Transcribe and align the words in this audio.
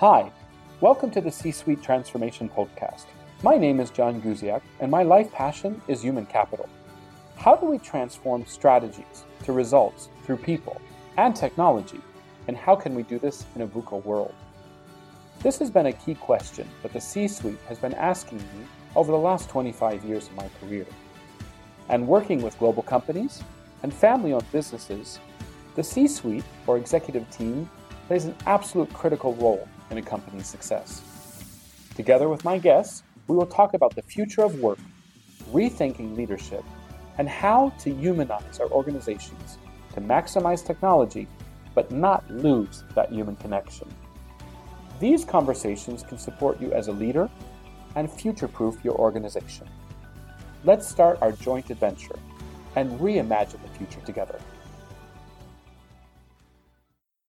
Hi, 0.00 0.32
welcome 0.80 1.10
to 1.10 1.20
the 1.20 1.30
C 1.30 1.50
Suite 1.50 1.82
Transformation 1.82 2.48
Podcast. 2.48 3.04
My 3.42 3.58
name 3.58 3.80
is 3.80 3.90
John 3.90 4.22
Guziak, 4.22 4.62
and 4.80 4.90
my 4.90 5.02
life 5.02 5.30
passion 5.30 5.82
is 5.88 6.00
human 6.00 6.24
capital. 6.24 6.70
How 7.36 7.54
do 7.54 7.66
we 7.66 7.76
transform 7.76 8.46
strategies 8.46 9.26
to 9.44 9.52
results 9.52 10.08
through 10.24 10.38
people 10.38 10.80
and 11.18 11.36
technology, 11.36 12.00
and 12.48 12.56
how 12.56 12.74
can 12.74 12.94
we 12.94 13.02
do 13.02 13.18
this 13.18 13.44
in 13.54 13.60
a 13.60 13.66
VUCA 13.66 14.02
world? 14.02 14.32
This 15.42 15.58
has 15.58 15.70
been 15.70 15.84
a 15.84 15.92
key 15.92 16.14
question 16.14 16.66
that 16.82 16.94
the 16.94 17.00
C 17.02 17.28
suite 17.28 17.60
has 17.68 17.76
been 17.76 17.92
asking 17.92 18.38
me 18.38 18.64
over 18.96 19.12
the 19.12 19.18
last 19.18 19.50
25 19.50 20.02
years 20.06 20.28
of 20.28 20.34
my 20.34 20.48
career. 20.62 20.86
And 21.90 22.08
working 22.08 22.40
with 22.40 22.58
global 22.58 22.82
companies 22.82 23.42
and 23.82 23.92
family 23.92 24.32
owned 24.32 24.50
businesses, 24.50 25.20
the 25.74 25.84
C 25.84 26.08
suite 26.08 26.44
or 26.66 26.78
executive 26.78 27.28
team 27.30 27.68
plays 28.06 28.24
an 28.24 28.34
absolute 28.46 28.90
critical 28.94 29.34
role 29.34 29.68
in 29.90 29.98
a 29.98 30.02
company's 30.02 30.46
success. 30.46 31.02
Together 31.94 32.28
with 32.28 32.44
my 32.44 32.58
guests, 32.58 33.02
we 33.26 33.36
will 33.36 33.46
talk 33.46 33.74
about 33.74 33.94
the 33.94 34.02
future 34.02 34.42
of 34.42 34.58
work, 34.60 34.78
rethinking 35.52 36.16
leadership, 36.16 36.64
and 37.18 37.28
how 37.28 37.70
to 37.80 37.94
humanize 37.94 38.60
our 38.60 38.68
organizations 38.70 39.58
to 39.94 40.00
maximize 40.00 40.64
technology 40.64 41.26
but 41.74 41.90
not 41.90 42.28
lose 42.30 42.84
that 42.94 43.12
human 43.12 43.36
connection. 43.36 43.88
These 44.98 45.24
conversations 45.24 46.02
can 46.02 46.18
support 46.18 46.60
you 46.60 46.72
as 46.72 46.88
a 46.88 46.92
leader 46.92 47.30
and 47.96 48.10
future 48.10 48.48
proof 48.48 48.78
your 48.84 48.94
organization. 48.96 49.68
Let's 50.64 50.86
start 50.88 51.18
our 51.22 51.32
joint 51.32 51.70
adventure 51.70 52.18
and 52.76 52.98
reimagine 53.00 53.62
the 53.62 53.78
future 53.78 54.00
together. 54.00 54.38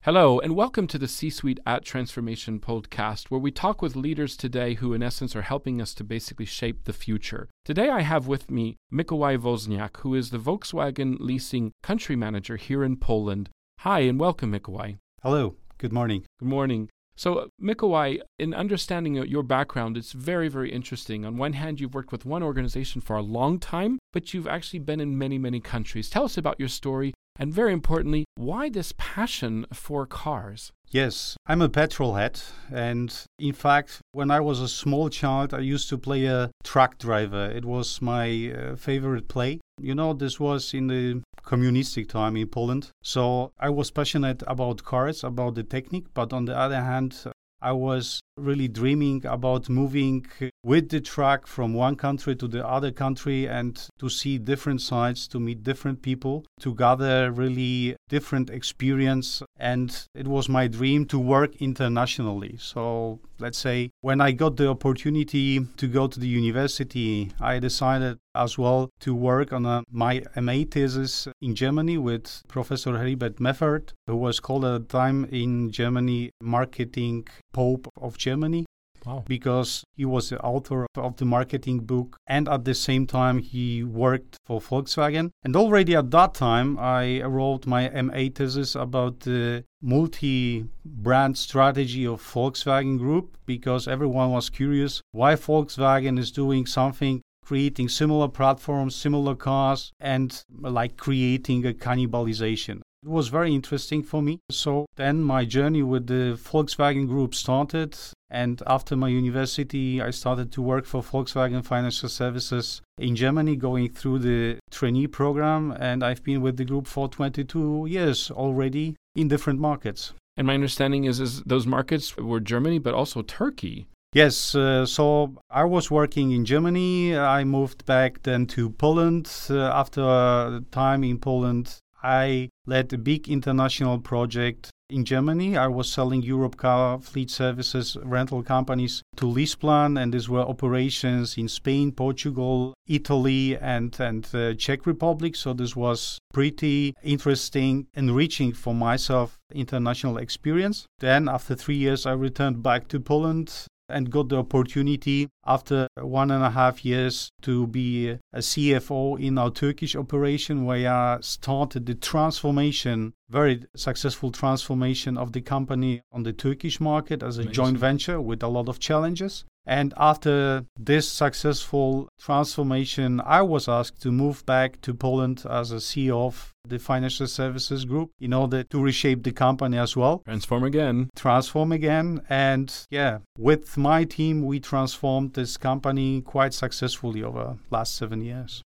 Hello, 0.06 0.38
and 0.38 0.54
welcome 0.54 0.86
to 0.86 0.98
the 0.98 1.08
C 1.08 1.30
Suite 1.30 1.58
at 1.66 1.84
Transformation 1.84 2.60
podcast, 2.60 3.24
where 3.24 3.40
we 3.40 3.50
talk 3.50 3.82
with 3.82 3.96
leaders 3.96 4.36
today 4.36 4.74
who, 4.74 4.92
in 4.92 5.02
essence, 5.02 5.34
are 5.34 5.42
helping 5.42 5.82
us 5.82 5.92
to 5.94 6.04
basically 6.04 6.44
shape 6.44 6.84
the 6.84 6.92
future. 6.92 7.48
Today, 7.64 7.88
I 7.88 8.02
have 8.02 8.28
with 8.28 8.48
me 8.48 8.76
Mikołaj 8.94 9.38
Woźniak, 9.38 9.96
who 9.96 10.14
is 10.14 10.30
the 10.30 10.38
Volkswagen 10.38 11.16
leasing 11.18 11.72
country 11.82 12.14
manager 12.14 12.54
here 12.54 12.84
in 12.84 12.98
Poland. 12.98 13.48
Hi, 13.80 13.98
and 14.02 14.20
welcome, 14.20 14.52
Mikołaj. 14.52 14.96
Hello, 15.24 15.56
good 15.78 15.92
morning. 15.92 16.22
Good 16.38 16.50
morning. 16.50 16.88
So, 17.16 17.38
uh, 17.38 17.46
Mikołaj, 17.60 18.20
in 18.38 18.54
understanding 18.54 19.16
your 19.16 19.42
background, 19.42 19.96
it's 19.96 20.12
very, 20.12 20.46
very 20.48 20.70
interesting. 20.70 21.24
On 21.24 21.36
one 21.36 21.54
hand, 21.54 21.80
you've 21.80 21.94
worked 21.94 22.12
with 22.12 22.24
one 22.24 22.44
organization 22.44 23.00
for 23.00 23.16
a 23.16 23.22
long 23.22 23.58
time, 23.58 23.98
but 24.12 24.32
you've 24.32 24.46
actually 24.46 24.78
been 24.78 25.00
in 25.00 25.18
many, 25.18 25.36
many 25.36 25.58
countries. 25.58 26.08
Tell 26.08 26.22
us 26.22 26.38
about 26.38 26.60
your 26.60 26.68
story, 26.68 27.12
and 27.38 27.52
very 27.52 27.72
importantly, 27.72 28.24
why 28.36 28.68
this 28.68 28.92
passion 28.96 29.66
for 29.72 30.06
cars? 30.06 30.72
Yes, 30.90 31.36
I'm 31.46 31.62
a 31.62 31.68
petrol 31.68 32.14
head. 32.14 32.40
And 32.72 33.12
in 33.38 33.52
fact, 33.52 34.00
when 34.12 34.30
I 34.30 34.40
was 34.40 34.60
a 34.60 34.68
small 34.68 35.08
child, 35.08 35.52
I 35.52 35.58
used 35.58 35.88
to 35.88 35.98
play 35.98 36.26
a 36.26 36.50
truck 36.62 36.98
driver. 36.98 37.46
It 37.46 37.64
was 37.64 38.00
my 38.00 38.52
uh, 38.52 38.76
favorite 38.76 39.28
play. 39.28 39.60
You 39.80 39.94
know, 39.94 40.12
this 40.12 40.38
was 40.38 40.72
in 40.72 40.86
the 40.86 41.22
communistic 41.42 42.08
time 42.08 42.36
in 42.36 42.46
Poland. 42.46 42.90
So 43.02 43.52
I 43.58 43.70
was 43.70 43.90
passionate 43.90 44.42
about 44.46 44.84
cars, 44.84 45.24
about 45.24 45.54
the 45.56 45.64
technique. 45.64 46.06
But 46.14 46.32
on 46.32 46.44
the 46.44 46.56
other 46.56 46.80
hand, 46.80 47.24
I 47.66 47.72
was 47.72 48.20
really 48.36 48.68
dreaming 48.68 49.26
about 49.26 49.68
moving 49.68 50.24
with 50.62 50.90
the 50.90 51.00
truck 51.00 51.48
from 51.48 51.74
one 51.74 51.96
country 51.96 52.36
to 52.36 52.46
the 52.46 52.64
other 52.64 52.92
country 52.92 53.48
and 53.48 53.74
to 53.98 54.08
see 54.08 54.38
different 54.38 54.82
sites, 54.82 55.26
to 55.28 55.40
meet 55.40 55.64
different 55.64 56.00
people, 56.00 56.44
to 56.60 56.76
gather 56.76 57.32
really 57.32 57.96
different 58.08 58.50
experience. 58.50 59.42
And 59.58 59.90
it 60.14 60.28
was 60.28 60.48
my 60.48 60.68
dream 60.68 61.06
to 61.06 61.18
work 61.18 61.56
internationally. 61.56 62.56
So 62.60 63.18
let's 63.38 63.58
say 63.58 63.90
when 64.00 64.20
I 64.20 64.32
got 64.32 64.56
the 64.56 64.68
opportunity 64.68 65.60
to 65.76 65.88
go 65.88 66.06
to 66.06 66.20
the 66.20 66.28
university, 66.28 67.32
I 67.40 67.58
decided 67.58 68.18
as 68.34 68.58
well 68.58 68.90
to 69.00 69.14
work 69.14 69.52
on 69.52 69.66
uh, 69.66 69.78
a, 69.78 69.82
my 69.90 70.22
MA 70.40 70.64
thesis 70.70 71.28
in 71.40 71.54
Germany 71.54 71.98
with 71.98 72.42
Professor 72.48 72.92
Heribert 72.92 73.36
Meffert, 73.36 73.92
who 74.06 74.16
was 74.16 74.40
called 74.40 74.64
at 74.64 74.88
the 74.88 74.98
time 74.98 75.24
in 75.26 75.70
Germany 75.70 76.30
marketing 76.40 77.26
pope 77.52 77.88
of 78.00 78.18
Germany. 78.18 78.66
Wow. 79.06 79.22
Because 79.26 79.84
he 79.94 80.04
was 80.04 80.30
the 80.30 80.40
author 80.40 80.86
of 80.96 81.16
the 81.16 81.24
marketing 81.24 81.80
book 81.80 82.16
and 82.26 82.48
at 82.48 82.64
the 82.64 82.74
same 82.74 83.06
time 83.06 83.38
he 83.38 83.84
worked 83.84 84.36
for 84.44 84.60
Volkswagen. 84.60 85.30
And 85.44 85.54
already 85.54 85.94
at 85.94 86.10
that 86.10 86.34
time, 86.34 86.76
I 86.78 87.22
wrote 87.22 87.66
my 87.66 87.88
MA 87.88 88.28
thesis 88.34 88.74
about 88.74 89.20
the 89.20 89.64
multi 89.80 90.66
brand 90.84 91.38
strategy 91.38 92.04
of 92.06 92.20
Volkswagen 92.20 92.98
Group 92.98 93.38
because 93.46 93.86
everyone 93.86 94.32
was 94.32 94.50
curious 94.50 95.02
why 95.12 95.34
Volkswagen 95.34 96.18
is 96.18 96.32
doing 96.32 96.66
something 96.66 97.22
creating 97.46 97.88
similar 97.88 98.26
platforms, 98.26 98.96
similar 98.96 99.36
cars, 99.36 99.92
and 100.00 100.44
like 100.60 100.96
creating 100.96 101.64
a 101.64 101.72
cannibalization. 101.72 102.80
It 103.02 103.08
was 103.08 103.28
very 103.28 103.54
interesting 103.54 104.02
for 104.02 104.22
me. 104.22 104.40
So 104.50 104.86
then 104.96 105.22
my 105.22 105.44
journey 105.44 105.82
with 105.82 106.06
the 106.06 106.38
Volkswagen 106.42 107.06
Group 107.06 107.34
started. 107.34 107.96
And 108.30 108.62
after 108.66 108.96
my 108.96 109.08
university, 109.08 110.02
I 110.02 110.10
started 110.10 110.50
to 110.52 110.62
work 110.62 110.86
for 110.86 111.02
Volkswagen 111.02 111.64
Financial 111.64 112.08
Services 112.08 112.82
in 112.98 113.14
Germany, 113.14 113.54
going 113.54 113.90
through 113.90 114.18
the 114.20 114.58
trainee 114.70 115.06
program. 115.06 115.72
And 115.78 116.02
I've 116.02 116.24
been 116.24 116.40
with 116.42 116.56
the 116.56 116.64
group 116.64 116.86
for 116.86 117.08
22 117.08 117.86
years 117.88 118.30
already 118.30 118.96
in 119.14 119.28
different 119.28 119.60
markets. 119.60 120.12
And 120.36 120.46
my 120.46 120.54
understanding 120.54 121.04
is, 121.04 121.20
is 121.20 121.42
those 121.44 121.66
markets 121.66 122.16
were 122.16 122.40
Germany, 122.40 122.78
but 122.78 122.94
also 122.94 123.22
Turkey. 123.22 123.86
Yes, 124.12 124.54
uh, 124.54 124.86
so 124.86 125.34
I 125.50 125.64
was 125.64 125.90
working 125.90 126.32
in 126.32 126.44
Germany. 126.44 127.16
I 127.16 127.44
moved 127.44 127.84
back 127.84 128.22
then 128.22 128.46
to 128.46 128.70
Poland. 128.70 129.30
Uh, 129.50 129.58
after 129.58 130.00
a 130.00 130.62
time 130.70 131.04
in 131.04 131.18
Poland, 131.18 131.76
I 132.02 132.50
led 132.66 132.92
a 132.92 132.98
big 132.98 133.28
international 133.28 133.98
project 133.98 134.70
in 134.88 135.04
Germany. 135.04 135.56
I 135.56 135.66
was 135.66 135.90
selling 135.90 136.22
Europcar 136.22 137.02
fleet 137.02 137.30
services 137.30 137.96
rental 138.04 138.42
companies 138.42 139.02
to 139.16 139.26
LeasePlan, 139.26 140.00
and 140.00 140.12
these 140.12 140.28
were 140.28 140.42
operations 140.42 141.36
in 141.36 141.48
Spain, 141.48 141.92
Portugal, 141.92 142.74
Italy, 142.86 143.56
and 143.56 143.98
and 143.98 144.28
uh, 144.34 144.54
Czech 144.54 144.86
Republic. 144.86 145.36
So 145.36 145.52
this 145.52 145.74
was 145.74 146.18
pretty 146.32 146.94
interesting, 147.02 147.86
enriching 147.94 148.52
for 148.52 148.74
myself 148.74 149.36
international 149.52 150.18
experience. 150.18 150.86
Then 151.00 151.28
after 151.28 151.54
three 151.54 151.76
years, 151.76 152.06
I 152.06 152.12
returned 152.12 152.62
back 152.62 152.88
to 152.88 153.00
Poland 153.00 153.66
and 153.88 154.10
got 154.10 154.28
the 154.28 154.38
opportunity 154.38 155.28
after 155.46 155.88
one 155.96 156.30
and 156.30 156.42
a 156.42 156.50
half 156.50 156.84
years 156.84 157.30
to 157.42 157.66
be 157.66 158.10
a 158.10 158.38
CFO 158.38 159.20
in 159.20 159.38
our 159.38 159.50
Turkish 159.50 159.94
operation 159.94 160.64
where 160.64 160.92
I 160.92 161.18
started 161.20 161.86
the 161.86 161.94
transformation, 161.94 163.14
very 163.28 163.64
successful 163.74 164.30
transformation 164.32 165.16
of 165.16 165.32
the 165.32 165.40
company 165.40 166.02
on 166.12 166.22
the 166.22 166.32
Turkish 166.32 166.80
market 166.80 167.22
as 167.22 167.38
a 167.38 167.42
Amazing. 167.42 167.54
joint 167.54 167.78
venture 167.78 168.20
with 168.20 168.42
a 168.42 168.48
lot 168.48 168.68
of 168.68 168.78
challenges. 168.78 169.44
And 169.66 169.92
after 169.96 170.64
this 170.78 171.08
successful 171.08 172.08
transformation, 172.20 173.20
I 173.20 173.42
was 173.42 173.68
asked 173.68 174.00
to 174.02 174.12
move 174.12 174.46
back 174.46 174.80
to 174.82 174.94
Poland 174.94 175.42
as 175.50 175.72
a 175.72 175.76
CEO 175.76 176.24
of 176.26 176.54
the 176.68 176.78
financial 176.78 177.26
services 177.26 177.84
group 177.84 178.10
in 178.20 178.32
order 178.32 178.62
to 178.62 178.82
reshape 178.82 179.22
the 179.24 179.32
company 179.32 179.78
as 179.78 179.96
well. 179.96 180.22
Transform 180.24 180.64
again. 180.64 181.10
Transform 181.16 181.72
again. 181.72 182.22
And 182.28 182.72
yeah, 182.90 183.18
with 183.38 183.76
my 183.76 184.04
team, 184.04 184.44
we 184.44 184.60
transformed 184.60 185.34
this 185.36 185.56
company 185.56 186.20
quite 186.20 186.52
successfully 186.52 187.22
over 187.22 187.58
last 187.70 187.94
seven 187.94 188.20
years. 188.20 188.62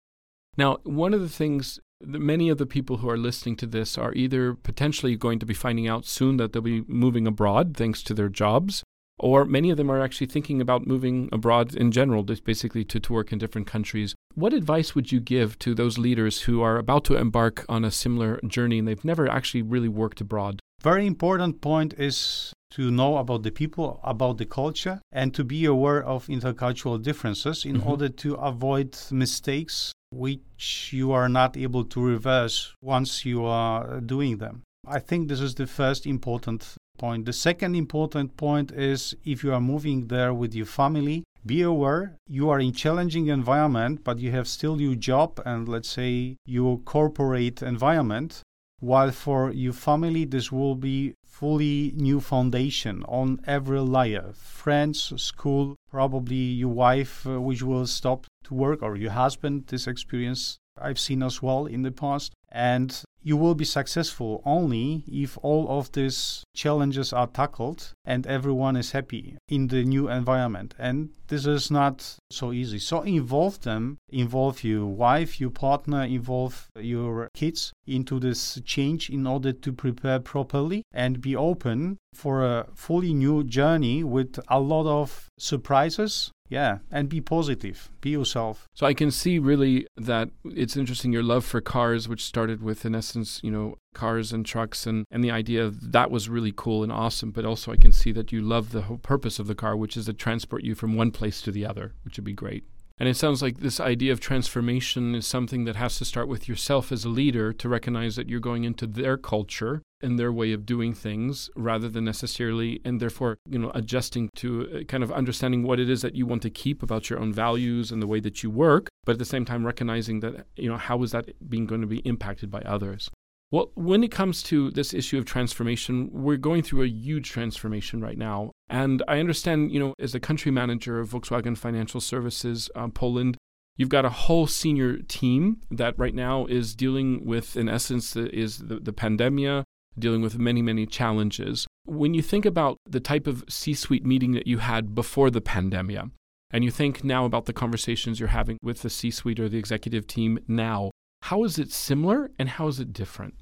Now, 0.56 0.78
one 0.84 1.14
of 1.16 1.22
the 1.22 1.30
things 1.30 1.80
many 2.02 2.50
of 2.50 2.58
the 2.58 2.66
people 2.66 2.98
who 2.98 3.10
are 3.10 3.18
listening 3.18 3.56
to 3.58 3.66
this 3.66 3.98
are 3.98 4.14
either 4.14 4.54
potentially 4.54 5.16
going 5.16 5.40
to 5.40 5.46
be 5.46 5.54
finding 5.54 5.88
out 5.88 6.06
soon 6.06 6.38
that 6.38 6.54
they'll 6.54 6.62
be 6.62 6.84
moving 6.88 7.26
abroad 7.26 7.76
thanks 7.76 8.04
to 8.04 8.14
their 8.14 8.30
jobs, 8.30 8.84
or 9.20 9.46
many 9.46 9.70
of 9.72 9.78
them 9.78 9.90
are 9.90 10.02
actually 10.02 10.28
thinking 10.28 10.62
about 10.62 10.86
moving 10.86 11.30
abroad 11.32 11.76
in 11.76 11.92
general, 11.92 12.24
just 12.24 12.44
basically 12.44 12.84
to, 12.86 13.00
to 13.00 13.14
work 13.14 13.32
in 13.32 13.40
different 13.40 13.68
countries. 13.68 14.14
What 14.36 14.54
advice 14.54 14.94
would 14.94 15.12
you 15.12 15.20
give 15.20 15.58
to 15.60 15.74
those 15.74 15.98
leaders 15.98 16.42
who 16.42 16.62
are 16.62 16.78
about 16.78 17.04
to 17.06 17.16
embark 17.16 17.66
on 17.68 17.84
a 17.84 17.92
similar 17.92 18.40
journey 18.48 18.80
and 18.80 18.88
they've 18.88 19.06
never 19.06 19.28
actually 19.28 19.64
really 19.64 19.90
worked 19.90 20.22
abroad? 20.22 20.60
Very 20.82 21.08
important 21.08 21.62
point 21.62 21.96
is 21.98 22.54
to 22.72 22.92
know 22.92 23.18
about 23.18 23.44
the 23.44 23.52
people, 23.52 24.00
about 24.04 24.38
the 24.38 24.46
culture, 24.46 25.02
and 25.12 25.34
to 25.34 25.44
be 25.44 25.66
aware 25.66 26.04
of 26.04 26.28
intercultural 26.28 27.02
differences 27.02 27.66
in 27.66 27.78
mm-hmm. 27.78 27.90
order 27.90 28.10
to 28.10 28.36
avoid 28.36 28.98
mistakes 29.12 29.94
which 30.12 30.92
you 30.94 31.12
are 31.12 31.30
not 31.30 31.58
able 31.58 31.84
to 31.84 32.02
reverse 32.02 32.74
once 32.82 33.26
you 33.26 33.46
are 33.46 34.00
doing 34.00 34.38
them. 34.38 34.64
I 34.88 35.00
think 35.00 35.28
this 35.28 35.42
is 35.42 35.56
the 35.56 35.68
first 35.68 36.06
important 36.06 36.76
point. 36.98 37.26
The 37.26 37.34
second 37.34 37.76
important 37.76 38.38
point 38.38 38.72
is 38.72 39.16
if 39.26 39.44
you 39.44 39.54
are 39.54 39.62
moving 39.62 40.08
there 40.08 40.34
with 40.34 40.56
your 40.56 40.66
family, 40.66 41.24
be 41.46 41.62
aware 41.62 42.18
you 42.28 42.50
are 42.50 42.60
in 42.60 42.74
challenging 42.74 43.28
environment, 43.28 44.04
but 44.04 44.20
you 44.20 44.32
have 44.32 44.48
still 44.48 44.82
your 44.82 44.96
job 44.96 45.42
and 45.46 45.68
let's 45.68 45.90
say 45.90 46.38
your 46.46 46.80
corporate 46.80 47.62
environment. 47.62 48.44
while 48.80 49.12
for 49.12 49.52
your 49.52 49.74
family, 49.74 50.24
this 50.24 50.52
will 50.52 50.76
be 50.76 51.16
fully 51.40 51.94
new 51.96 52.20
foundation 52.20 53.04
on 53.08 53.40
every 53.46 53.80
layer. 53.80 54.34
Friends, 54.34 55.14
school, 55.22 55.76
probably 55.92 56.36
your 56.36 56.74
wife, 56.74 57.28
uh, 57.28 57.40
which 57.40 57.62
will 57.62 57.86
stop 57.86 58.26
to 58.44 58.56
work, 58.56 58.82
or 58.82 58.96
your 58.96 59.12
husband. 59.12 59.68
This 59.68 59.86
experience 59.86 60.58
I've 60.82 60.98
seen 60.98 61.22
as 61.22 61.40
well 61.40 61.68
in 61.68 61.84
the 61.84 61.92
past. 61.92 62.34
And 62.52 62.90
you 63.24 63.36
will 63.36 63.56
be 63.56 63.66
successful 63.66 64.42
only 64.46 65.04
if 65.08 65.38
all 65.42 65.68
of 65.70 65.92
these 65.92 66.44
challenges 66.54 67.12
are 67.12 67.28
tackled 67.28 67.94
and 68.06 68.26
everyone 68.28 68.76
is 68.76 68.92
happy 68.92 69.38
in 69.50 69.68
the 69.68 69.84
new 69.84 70.10
environment. 70.10 70.74
And 70.80 71.10
this 71.28 71.46
is 71.46 71.70
not 71.70 72.18
so 72.32 72.54
easy. 72.54 72.80
So 72.80 73.02
involve 73.02 73.62
them, 73.62 73.98
involve 74.10 74.64
your 74.64 74.86
wife, 74.86 75.42
your 75.42 75.50
partner, 75.50 76.04
involve 76.04 76.68
your 76.80 77.30
kids 77.34 77.74
into 77.86 78.20
this 78.20 78.62
change 78.66 79.10
in 79.10 79.28
order 79.28 79.52
to 79.52 79.74
prepare 79.74 80.20
properly 80.20 80.84
and 80.94 81.22
be 81.22 81.36
open 81.36 81.98
for 82.14 82.44
a 82.44 82.68
fully 82.74 83.14
new 83.14 83.44
journey 83.44 84.04
with 84.04 84.40
a 84.48 84.60
lot 84.60 84.88
of 84.88 85.28
surprises 85.38 86.32
yeah 86.50 86.80
and 86.92 87.10
be 87.10 87.20
positive 87.22 87.90
be 88.02 88.10
yourself 88.10 88.68
so 88.74 88.86
i 88.86 88.94
can 88.94 89.12
see 89.12 89.38
really 89.38 89.86
that 89.98 90.30
it's 90.46 90.78
interesting 90.78 91.12
your 91.12 91.24
love 91.24 91.44
for 91.44 91.60
cars 91.60 92.08
which 92.08 92.24
started 92.24 92.62
with 92.62 92.86
in 92.86 92.96
essence 93.08 93.40
you 93.44 93.52
know 93.52 93.76
cars 93.94 94.34
and 94.34 94.46
trucks 94.46 94.86
and 94.86 95.06
and 95.12 95.24
the 95.24 95.32
idea 95.32 95.64
of 95.64 95.92
that 95.92 96.12
was 96.12 96.30
really 96.30 96.54
cool 96.56 96.84
and 96.84 96.92
awesome 96.92 97.32
but 97.32 97.46
also 97.46 97.72
i 97.72 97.78
can 97.78 97.92
see 97.92 98.12
that 98.12 98.32
you 98.32 98.42
love 98.42 98.72
the 98.72 98.84
whole 98.84 98.98
purpose 98.98 99.40
of 99.40 99.48
the 99.48 99.56
car 99.56 99.76
which 99.76 99.96
is 99.96 100.06
to 100.06 100.14
transport 100.14 100.64
you 100.64 100.76
from 100.76 100.96
one 100.96 101.12
place 101.12 101.42
to 101.42 101.52
the 101.52 101.66
other 101.66 101.94
which 102.04 102.18
would 102.18 102.26
be 102.26 102.34
great 102.34 102.66
and 103.00 103.08
it 103.08 103.16
sounds 103.16 103.42
like 103.42 103.60
this 103.60 103.80
idea 103.80 104.12
of 104.12 104.20
transformation 104.20 105.14
is 105.14 105.28
something 105.28 105.66
that 105.66 105.76
has 105.76 105.98
to 105.98 106.06
start 106.06 106.28
with 106.28 106.50
yourself 106.50 106.92
as 106.92 107.06
a 107.06 107.10
leader 107.10 107.54
to 107.54 107.70
recognize 107.70 108.16
that 108.16 108.28
you're 108.28 108.40
going 108.40 108.64
into 108.64 108.88
their 108.88 109.18
culture 109.18 109.82
and 110.02 110.18
their 110.18 110.32
way 110.32 110.52
of 110.52 110.66
doing 110.66 110.94
things 110.94 111.50
rather 111.56 111.90
than 111.90 112.06
necessarily, 112.06 112.80
and 112.84 113.00
therefore, 113.00 113.38
you 113.50 113.60
know, 113.60 113.72
adjusting 113.74 114.30
to 114.36 114.80
uh, 114.80 114.84
kind 114.84 115.04
of 115.04 115.12
understanding 115.12 115.64
what 115.64 115.80
it 115.80 115.90
is 115.90 116.02
that 116.02 116.16
you 116.16 116.26
want 116.26 116.42
to 116.42 116.50
keep 116.50 116.82
about 116.82 117.10
your 117.10 117.20
own 117.20 117.34
values 117.34 117.92
and 117.92 118.02
the 118.02 118.08
way 118.08 118.20
that 118.20 118.42
you 118.44 118.50
work, 118.50 118.90
but 119.06 119.14
at 119.14 119.20
the 119.20 119.26
same 119.26 119.46
time 119.46 119.66
recognizing 119.66 120.20
that, 120.20 120.46
you 120.56 120.70
know, 120.70 120.78
how 120.78 121.02
is 121.04 121.12
that 121.12 121.30
being 121.50 121.66
going 121.66 121.82
to 121.82 121.88
be 121.88 122.00
impacted 122.00 122.50
by 122.50 122.62
others? 122.62 123.10
Well, 123.50 123.72
when 123.76 124.04
it 124.04 124.12
comes 124.12 124.44
to 124.44 124.72
this 124.72 124.94
issue 124.94 125.18
of 125.18 125.26
transformation, 125.26 126.10
we're 126.12 126.38
going 126.38 126.64
through 126.64 126.84
a 126.84 126.88
huge 126.88 127.30
transformation 127.30 128.02
right 128.02 128.18
now. 128.18 128.52
And 128.70 129.02
I 129.08 129.20
understand, 129.20 129.72
you 129.72 129.80
know, 129.80 129.94
as 130.00 130.12
the 130.12 130.20
country 130.20 130.52
manager 130.52 131.00
of 131.00 131.10
Volkswagen 131.10 131.58
Financial 131.58 132.02
Services 132.02 132.70
uh, 132.76 132.88
Poland, 132.90 133.38
you've 133.78 133.90
got 133.90 134.06
a 134.06 134.10
whole 134.10 134.48
senior 134.48 134.98
team 134.98 135.62
that 135.72 135.98
right 135.98 136.14
now 136.14 136.46
is 136.48 136.76
dealing 136.76 137.26
with, 137.26 137.56
in 137.56 137.70
essence, 137.70 138.16
is 138.16 138.58
the, 138.58 138.80
the 138.80 139.64
dealing 139.98 140.22
with 140.22 140.38
many, 140.38 140.62
many 140.62 140.86
challenges. 140.86 141.66
When 141.86 142.14
you 142.14 142.22
think 142.22 142.46
about 142.46 142.78
the 142.86 143.00
type 143.00 143.26
of 143.26 143.44
C 143.50 143.74
suite 143.74 144.06
meeting 144.06 144.34
that 144.34 144.48
you 144.48 144.60
had 144.60 144.94
before 144.94 145.32
the 145.32 145.42
pandemia, 145.42 146.12
and 146.52 146.64
you 146.64 146.72
think 146.72 147.04
now 147.04 147.26
about 147.26 147.46
the 147.46 147.54
conversations 147.54 148.20
you're 148.20 148.30
having 148.30 148.58
with 148.62 148.82
the 148.82 148.90
C 148.90 149.12
suite 149.12 149.40
or 149.40 149.50
the 149.50 149.58
executive 149.58 150.08
team 150.08 150.40
now, 150.48 150.92
how 151.24 151.44
is 151.44 151.58
it 151.58 151.72
similar 151.72 152.32
and 152.38 152.50
how 152.50 152.68
is 152.68 152.80
it 152.80 152.94
different? 152.94 153.36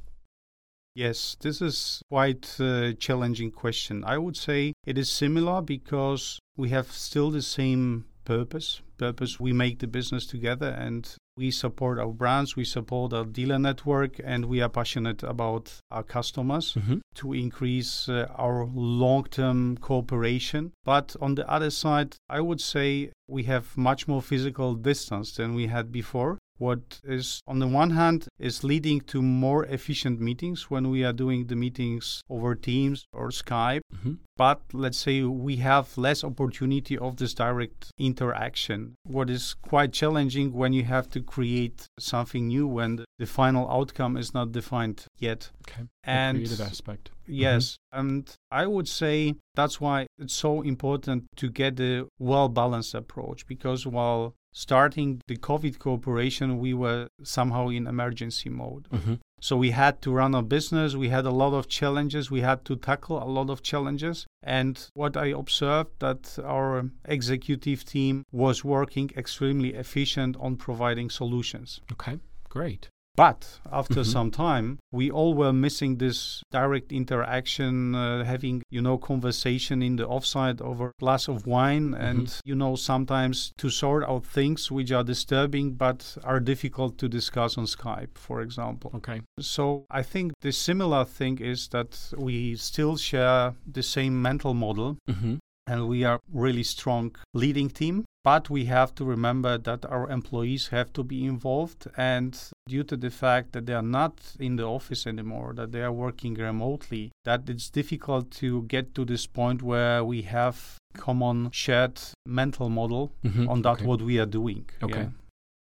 Yes, 0.95 1.35
this 1.41 1.61
is 1.61 2.01
quite 2.09 2.57
a 2.59 2.93
challenging 2.93 3.51
question. 3.51 4.05
I 4.05 4.17
would 4.17 4.37
say 4.37 4.73
it 4.85 4.97
is 4.97 5.11
similar 5.11 5.61
because 5.61 6.39
we 6.55 6.69
have 6.69 6.89
still 6.89 7.31
the 7.31 7.41
same 7.41 8.05
purpose. 8.23 8.81
Purpose 8.97 9.37
we 9.37 9.51
make 9.51 9.79
the 9.79 9.87
business 9.87 10.25
together 10.25 10.69
and 10.69 11.13
we 11.37 11.51
support 11.51 11.99
our 11.99 12.13
brands, 12.13 12.55
we 12.55 12.63
support 12.63 13.11
our 13.11 13.25
dealer 13.25 13.59
network, 13.59 14.21
and 14.23 14.45
we 14.45 14.61
are 14.61 14.69
passionate 14.69 15.21
about 15.21 15.73
our 15.91 16.03
customers 16.03 16.75
mm-hmm. 16.75 16.99
to 17.15 17.33
increase 17.33 18.07
uh, 18.07 18.27
our 18.37 18.65
long 18.73 19.25
term 19.25 19.77
cooperation. 19.77 20.71
But 20.85 21.15
on 21.19 21.35
the 21.35 21.49
other 21.49 21.71
side, 21.71 22.15
I 22.29 22.39
would 22.39 22.61
say 22.61 23.11
we 23.27 23.43
have 23.43 23.75
much 23.75 24.07
more 24.07 24.21
physical 24.21 24.75
distance 24.75 25.35
than 25.35 25.55
we 25.55 25.67
had 25.67 25.91
before 25.91 26.37
what 26.57 26.99
is 27.03 27.41
on 27.47 27.59
the 27.59 27.67
one 27.67 27.91
hand 27.91 28.27
is 28.39 28.63
leading 28.63 29.01
to 29.01 29.21
more 29.21 29.65
efficient 29.65 30.19
meetings 30.19 30.69
when 30.69 30.89
we 30.89 31.03
are 31.03 31.13
doing 31.13 31.47
the 31.47 31.55
meetings 31.55 32.21
over 32.29 32.55
teams 32.55 33.05
or 33.13 33.29
skype. 33.29 33.81
Mm-hmm. 33.93 34.13
but 34.37 34.61
let's 34.73 34.97
say 34.97 35.21
we 35.23 35.57
have 35.57 35.97
less 35.97 36.23
opportunity 36.23 36.97
of 36.97 37.17
this 37.17 37.33
direct 37.33 37.91
interaction. 37.97 38.95
What 39.03 39.29
is 39.29 39.53
quite 39.53 39.93
challenging 39.93 40.53
when 40.53 40.73
you 40.73 40.83
have 40.83 41.09
to 41.09 41.21
create 41.21 41.87
something 41.99 42.47
new 42.47 42.67
when 42.67 43.05
the 43.17 43.25
final 43.25 43.69
outcome 43.69 44.17
is 44.17 44.33
not 44.33 44.51
defined 44.51 45.05
yet. 45.17 45.51
Okay. 45.67 45.83
And 46.03 46.37
the 46.37 46.45
creative 46.45 46.61
aspect. 46.61 47.11
Yes 47.27 47.77
mm-hmm. 47.93 47.99
and 47.99 48.35
i 48.51 48.65
would 48.67 48.87
say 48.87 49.35
that's 49.55 49.79
why 49.81 50.05
it's 50.17 50.33
so 50.33 50.61
important 50.61 51.25
to 51.35 51.49
get 51.49 51.79
a 51.79 52.05
well 52.19 52.49
balanced 52.49 52.93
approach 52.93 53.45
because 53.47 53.87
while 53.87 54.35
starting 54.55 55.21
the 55.27 55.35
COVID 55.35 55.79
cooperation, 55.79 56.59
we 56.59 56.73
were 56.73 57.09
somehow 57.23 57.67
in 57.67 57.87
emergency 57.87 58.49
mode. 58.49 58.87
Mm-hmm. 58.89 59.15
So 59.41 59.57
we 59.57 59.71
had 59.71 60.01
to 60.03 60.11
run 60.11 60.33
a 60.33 60.41
business. 60.41 60.95
We 60.95 61.09
had 61.09 61.25
a 61.25 61.31
lot 61.31 61.53
of 61.53 61.67
challenges. 61.67 62.31
We 62.31 62.41
had 62.41 62.63
to 62.65 62.77
tackle 62.77 63.21
a 63.21 63.27
lot 63.27 63.49
of 63.49 63.61
challenges. 63.61 64.25
And 64.41 64.79
what 64.93 65.17
I 65.17 65.27
observed 65.27 65.91
that 65.99 66.39
our 66.43 66.89
executive 67.03 67.83
team 67.83 68.23
was 68.31 68.63
working 68.63 69.11
extremely 69.17 69.73
efficient 69.73 70.37
on 70.39 70.55
providing 70.55 71.09
solutions. 71.09 71.81
Okay, 71.91 72.17
great. 72.49 72.87
But 73.15 73.59
after 73.71 74.01
mm-hmm. 74.01 74.11
some 74.11 74.31
time, 74.31 74.79
we 74.91 75.09
all 75.09 75.33
were 75.33 75.53
missing 75.53 75.97
this 75.97 76.43
direct 76.51 76.91
interaction, 76.91 77.95
uh, 77.95 78.25
having, 78.25 78.63
you 78.69 78.81
know, 78.81 78.97
conversation 78.97 79.81
in 79.81 79.95
the 79.95 80.07
offside 80.07 80.61
over 80.61 80.87
a 80.87 80.91
glass 80.99 81.27
of 81.27 81.47
wine. 81.47 81.91
Mm-hmm. 81.91 82.01
And, 82.01 82.41
you 82.43 82.55
know, 82.55 82.75
sometimes 82.75 83.51
to 83.57 83.69
sort 83.69 84.03
out 84.03 84.25
things 84.25 84.69
which 84.69 84.91
are 84.91 85.03
disturbing 85.03 85.73
but 85.73 86.17
are 86.23 86.39
difficult 86.39 86.97
to 86.99 87.07
discuss 87.07 87.57
on 87.57 87.65
Skype, 87.65 88.17
for 88.17 88.41
example. 88.41 88.91
Okay. 88.95 89.21
So 89.39 89.85
I 89.89 90.01
think 90.03 90.33
the 90.41 90.51
similar 90.51 91.05
thing 91.05 91.39
is 91.39 91.69
that 91.69 92.13
we 92.17 92.55
still 92.57 92.97
share 92.97 93.53
the 93.65 93.83
same 93.83 94.21
mental 94.21 94.53
model. 94.53 94.97
Mm-hmm 95.09 95.35
and 95.67 95.87
we 95.87 96.03
are 96.03 96.19
really 96.31 96.63
strong 96.63 97.15
leading 97.33 97.69
team 97.69 98.05
but 98.25 98.49
we 98.49 98.65
have 98.65 98.93
to 98.95 99.05
remember 99.05 99.55
that 99.59 99.85
our 99.85 100.09
employees 100.09 100.69
have 100.69 100.91
to 100.91 101.03
be 101.03 101.23
involved 101.23 101.87
and 101.95 102.49
due 102.67 102.83
to 102.83 102.97
the 102.97 103.11
fact 103.11 103.53
that 103.53 103.67
they 103.67 103.73
are 103.73 103.89
not 103.99 104.13
in 104.39 104.55
the 104.55 104.63
office 104.63 105.05
anymore 105.05 105.53
that 105.55 105.71
they 105.71 105.81
are 105.81 105.91
working 105.91 106.33
remotely 106.33 107.11
that 107.23 107.47
it's 107.47 107.69
difficult 107.69 108.31
to 108.31 108.63
get 108.63 108.95
to 108.95 109.05
this 109.05 109.27
point 109.27 109.61
where 109.61 110.03
we 110.03 110.23
have 110.23 110.57
common 110.97 111.49
shared 111.51 112.01
mental 112.25 112.67
model 112.67 113.11
mm-hmm. 113.23 113.47
on 113.47 113.61
that 113.61 113.77
okay. 113.77 113.85
what 113.85 114.01
we 114.01 114.17
are 114.17 114.31
doing 114.39 114.67
okay 114.81 115.01
yeah. 115.01 115.09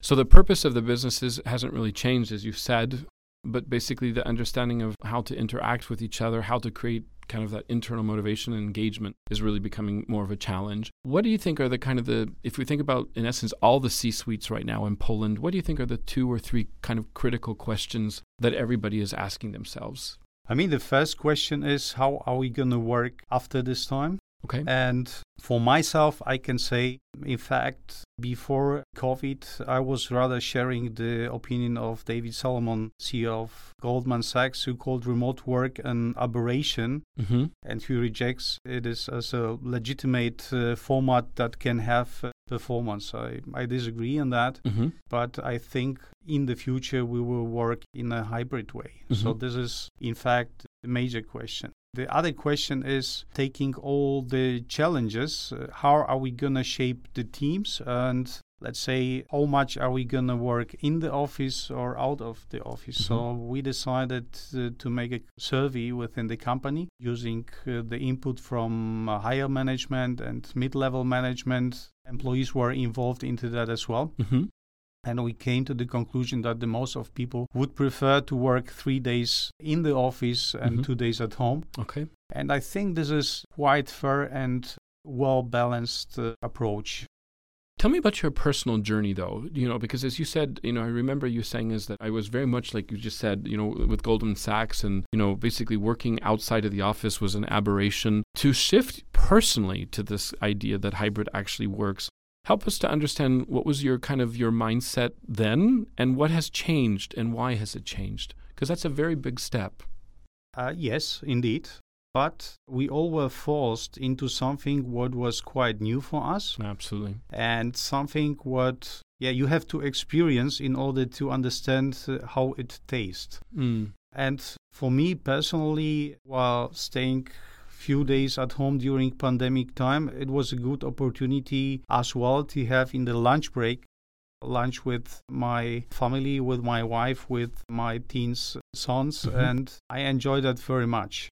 so 0.01 0.15
the 0.15 0.25
purpose 0.25 0.65
of 0.65 0.73
the 0.73 0.83
businesses 0.83 1.41
hasn't 1.45 1.73
really 1.73 1.93
changed 1.93 2.31
as 2.31 2.45
you 2.45 2.53
said 2.53 3.05
but 3.45 3.69
basically 3.69 4.13
the 4.13 4.27
understanding 4.27 4.83
of 4.83 4.95
how 5.03 5.21
to 5.21 5.35
interact 5.37 5.91
with 5.91 6.01
each 6.01 6.21
other 6.21 6.43
how 6.43 6.59
to 6.59 6.71
create 6.71 7.05
kind 7.29 7.45
of 7.45 7.51
that 7.51 7.65
internal 7.69 8.05
motivation 8.05 8.53
and 8.53 8.63
engagement 8.63 9.17
is 9.31 9.43
really 9.43 9.59
becoming 9.59 10.05
more 10.09 10.25
of 10.25 10.31
a 10.31 10.37
challenge. 10.37 10.91
What 11.03 11.25
do 11.25 11.31
you 11.31 11.39
think 11.39 11.61
are 11.61 11.69
the 11.69 11.79
kind 11.79 11.99
of 11.99 12.07
the, 12.07 12.33
if 12.43 12.59
we 12.59 12.65
think 12.65 12.81
about, 12.81 13.09
in 13.15 13.27
essence, 13.27 13.53
all 13.63 13.81
the 13.81 13.91
C 13.91 14.11
suites 14.11 14.51
right 14.51 14.67
now 14.67 14.87
in 14.87 14.97
Poland, 14.97 15.39
what 15.39 15.53
do 15.53 15.59
you 15.59 15.63
think 15.63 15.81
are 15.81 15.87
the 15.87 15.97
two 15.97 16.31
or 16.31 16.39
three 16.39 16.69
kind 16.83 16.99
of 16.99 17.13
critical 17.15 17.55
questions 17.55 18.23
that 18.39 18.55
everybody 18.55 19.01
is 19.01 19.15
asking 19.15 19.53
themselves? 19.53 20.19
I 20.49 20.55
mean, 20.55 20.71
the 20.71 20.81
first 20.81 21.19
question 21.19 21.63
is 21.63 21.93
how 21.95 22.23
are 22.27 22.37
we 22.37 22.51
going 22.51 22.71
to 22.71 22.79
work 22.79 23.23
after 23.31 23.63
this 23.63 23.87
time? 23.87 24.19
Okay. 24.45 24.65
And 24.67 25.13
for 25.41 25.61
myself, 25.61 26.21
I 26.27 26.37
can 26.39 26.59
say, 26.59 26.99
in 27.25 27.39
fact, 27.39 28.05
before 28.21 28.83
COVID, 28.97 29.69
I 29.69 29.81
was 29.81 30.11
rather 30.11 30.41
sharing 30.41 30.95
the 30.95 31.33
opinion 31.33 31.77
of 31.77 32.05
David 32.05 32.35
Solomon, 32.35 32.91
CEO 33.01 33.43
of 33.43 33.73
Goldman 33.81 34.23
Sachs, 34.23 34.65
who 34.65 34.75
called 34.75 35.07
remote 35.07 35.47
work 35.47 35.79
an 35.85 36.15
aberration 36.17 37.03
mm-hmm. 37.21 37.47
and 37.65 37.83
who 37.83 38.01
rejects 38.01 38.59
it 38.65 38.87
as, 38.87 39.09
as 39.09 39.33
a 39.33 39.59
legitimate 39.63 40.49
uh, 40.53 40.77
format 40.77 41.37
that 41.37 41.59
can 41.59 41.79
have 41.79 42.21
uh, 42.23 42.31
performance. 42.49 43.15
I, 43.15 43.41
I 43.55 43.67
disagree 43.67 44.19
on 44.19 44.31
that, 44.31 44.61
mm-hmm. 44.65 44.89
but 45.09 45.39
I 45.45 45.59
think 45.59 46.01
in 46.27 46.47
the 46.47 46.55
future 46.57 47.05
we 47.05 47.21
will 47.21 47.47
work 47.47 47.83
in 47.95 48.13
a 48.13 48.25
hybrid 48.25 48.73
way. 48.73 49.03
Mm-hmm. 49.05 49.15
So, 49.15 49.33
this 49.33 49.55
is, 49.55 49.89
in 50.01 50.15
fact, 50.15 50.67
the 50.83 50.89
major 50.89 51.23
question. 51.23 51.73
The 51.95 52.11
other 52.11 52.33
question 52.33 52.83
is 52.87 53.27
taking 53.35 53.75
all 53.75 54.23
the 54.23 54.63
challenges, 54.63 55.53
uh, 55.53 55.67
how 55.71 55.97
are 55.97 56.17
we 56.17 56.31
going 56.31 56.55
to 56.55 56.65
shape 56.65 57.07
the 57.13 57.23
teams? 57.23 57.83
And 57.85 58.35
let's 58.63 58.79
say, 58.79 59.25
how 59.31 59.45
much 59.45 59.77
are 59.77 59.91
we 59.91 60.05
going 60.05 60.29
to 60.29 60.37
work 60.37 60.75
in 60.81 61.01
the 61.01 61.13
office 61.13 61.71
or 61.71 61.99
out 61.99 62.23
of 62.23 62.47
the 62.49 62.63
office? 62.63 62.97
Mm-hmm. 62.97 63.15
So 63.15 63.33
we 63.35 63.61
decided 63.61 64.27
uh, 64.57 64.71
to 64.79 64.89
make 64.89 65.13
a 65.13 65.21
survey 65.39 65.93
within 65.93 66.29
the 66.29 66.39
company 66.39 66.89
using 66.99 67.47
uh, 67.67 67.83
the 67.87 67.99
input 67.99 68.41
from 68.41 69.11
uh, 69.11 69.19
higher 69.19 69.49
management 69.49 70.23
and 70.23 70.51
mid 70.55 70.75
level 70.75 71.05
management. 71.05 71.91
Employees 72.09 72.55
were 72.55 72.73
involved 72.73 73.23
into 73.23 73.51
that 73.51 73.69
as 73.69 73.87
well. 73.87 74.15
Mm-hmm. 74.19 74.45
And 75.05 75.25
we 75.25 75.33
came 75.33 75.65
to 75.65 75.75
the 75.75 75.85
conclusion 75.85 76.43
that 76.43 76.61
the 76.61 76.67
most 76.67 76.97
of 76.97 77.13
people 77.15 77.49
would 77.55 77.75
prefer 77.75 78.21
to 78.21 78.37
work 78.37 78.69
three 78.71 79.01
days 79.01 79.51
in 79.59 79.83
the 79.83 79.95
office 79.95 80.55
and 80.55 80.79
Mhm. 80.79 80.85
two 80.85 80.95
days 80.95 81.21
at 81.21 81.35
home. 81.35 81.65
Okay. 81.79 82.07
And 82.33 82.53
I 82.53 82.61
think 82.61 82.95
this 82.95 83.11
is 83.11 83.45
quite 83.53 83.91
fair 83.91 84.23
and 84.23 84.75
well 85.05 85.43
balanced 85.43 86.19
uh, 86.19 86.35
approach. 86.43 87.07
Tell 87.79 87.91
me 87.91 87.99
about 87.99 88.23
your 88.23 88.31
personal 88.31 88.79
journey, 88.79 89.13
though. 89.13 89.49
You 89.53 89.69
know, 89.69 89.77
because 89.79 90.05
as 90.05 90.21
you 90.21 90.25
said, 90.25 90.61
you 90.63 90.73
know, 90.73 90.83
I 90.83 90.87
remember 90.87 91.27
you 91.27 91.43
saying 91.43 91.73
is 91.73 91.87
that 91.87 91.97
I 92.01 92.11
was 92.11 92.29
very 92.29 92.47
much 92.47 92.73
like 92.75 92.93
you 92.93 92.97
just 92.99 93.19
said, 93.19 93.49
you 93.49 93.57
know, 93.57 93.75
with 93.89 94.05
Goldman 94.05 94.37
Sachs, 94.37 94.85
and 94.85 95.05
you 95.13 95.19
know, 95.19 95.35
basically 95.35 95.77
working 95.77 96.23
outside 96.23 96.65
of 96.65 96.71
the 96.71 96.81
office 96.83 97.21
was 97.21 97.35
an 97.35 97.45
aberration. 97.47 98.23
To 98.37 98.53
shift 98.53 99.03
personally 99.13 99.87
to 99.87 100.05
this 100.05 100.33
idea 100.41 100.79
that 100.79 100.95
hybrid 100.95 101.29
actually 101.35 101.67
works, 101.67 102.09
help 102.45 102.67
us 102.67 102.79
to 102.79 102.91
understand 102.91 103.47
what 103.49 103.67
was 103.67 103.85
your 103.85 103.99
kind 103.99 104.21
of 104.21 104.37
your 104.37 104.53
mindset 104.53 105.13
then, 105.27 105.87
and 105.97 106.17
what 106.17 106.31
has 106.31 106.51
changed, 106.51 107.15
and 107.17 107.33
why 107.33 107.55
has 107.55 107.75
it 107.75 107.85
changed? 107.85 108.35
Because 108.49 108.69
that's 108.69 108.85
a 108.85 108.89
very 108.89 109.15
big 109.15 109.41
step. 109.41 109.83
Uh, 110.57 110.73
yes, 110.77 111.23
indeed. 111.27 111.69
But 112.15 112.57
we 112.69 112.89
all 112.89 113.11
were 113.11 113.31
forced 113.31 113.97
into 113.97 114.29
something 114.29 114.93
what 114.93 115.15
was 115.15 115.41
quite 115.41 115.81
new 115.81 116.03
for 116.03 116.23
us 116.23 116.59
Absolutely. 116.63 117.17
and 117.31 117.75
something 117.75 118.37
what 118.43 119.01
yeah 119.19 119.31
you 119.31 119.47
have 119.47 119.67
to 119.69 119.81
experience 119.81 120.61
in 120.61 120.77
order 120.77 121.07
to 121.07 121.31
understand 121.31 121.99
uh, 122.09 122.19
how 122.27 122.55
it 122.59 122.81
tastes. 122.87 123.41
Mm. 123.57 123.93
And 124.15 124.45
for 124.73 124.91
me 124.91 125.15
personally, 125.15 126.17
while 126.25 126.75
staying 126.75 127.29
few 127.87 128.05
days 128.05 128.33
at 128.45 128.53
home 128.61 128.77
during 128.79 129.11
pandemic 129.27 129.69
time, 129.75 130.05
it 130.25 130.31
was 130.37 130.53
a 130.53 130.63
good 130.69 130.83
opportunity 130.85 131.67
as 132.01 132.09
well 132.21 132.45
to 132.53 132.61
have 132.75 132.89
in 132.99 133.05
the 133.05 133.17
lunch 133.29 133.53
break 133.53 133.79
lunch 134.61 134.85
with 134.85 135.21
my 135.31 135.85
family, 135.91 136.41
with 136.41 136.63
my 136.63 136.83
wife, 136.83 137.21
with 137.31 137.55
my 137.83 137.99
teens 138.11 138.57
sons, 138.75 139.17
Mhm. 139.25 139.49
and 139.49 139.65
I 139.89 139.99
enjoyed 140.13 140.43
that 140.45 140.59
very 140.59 140.87
much. 140.99 141.29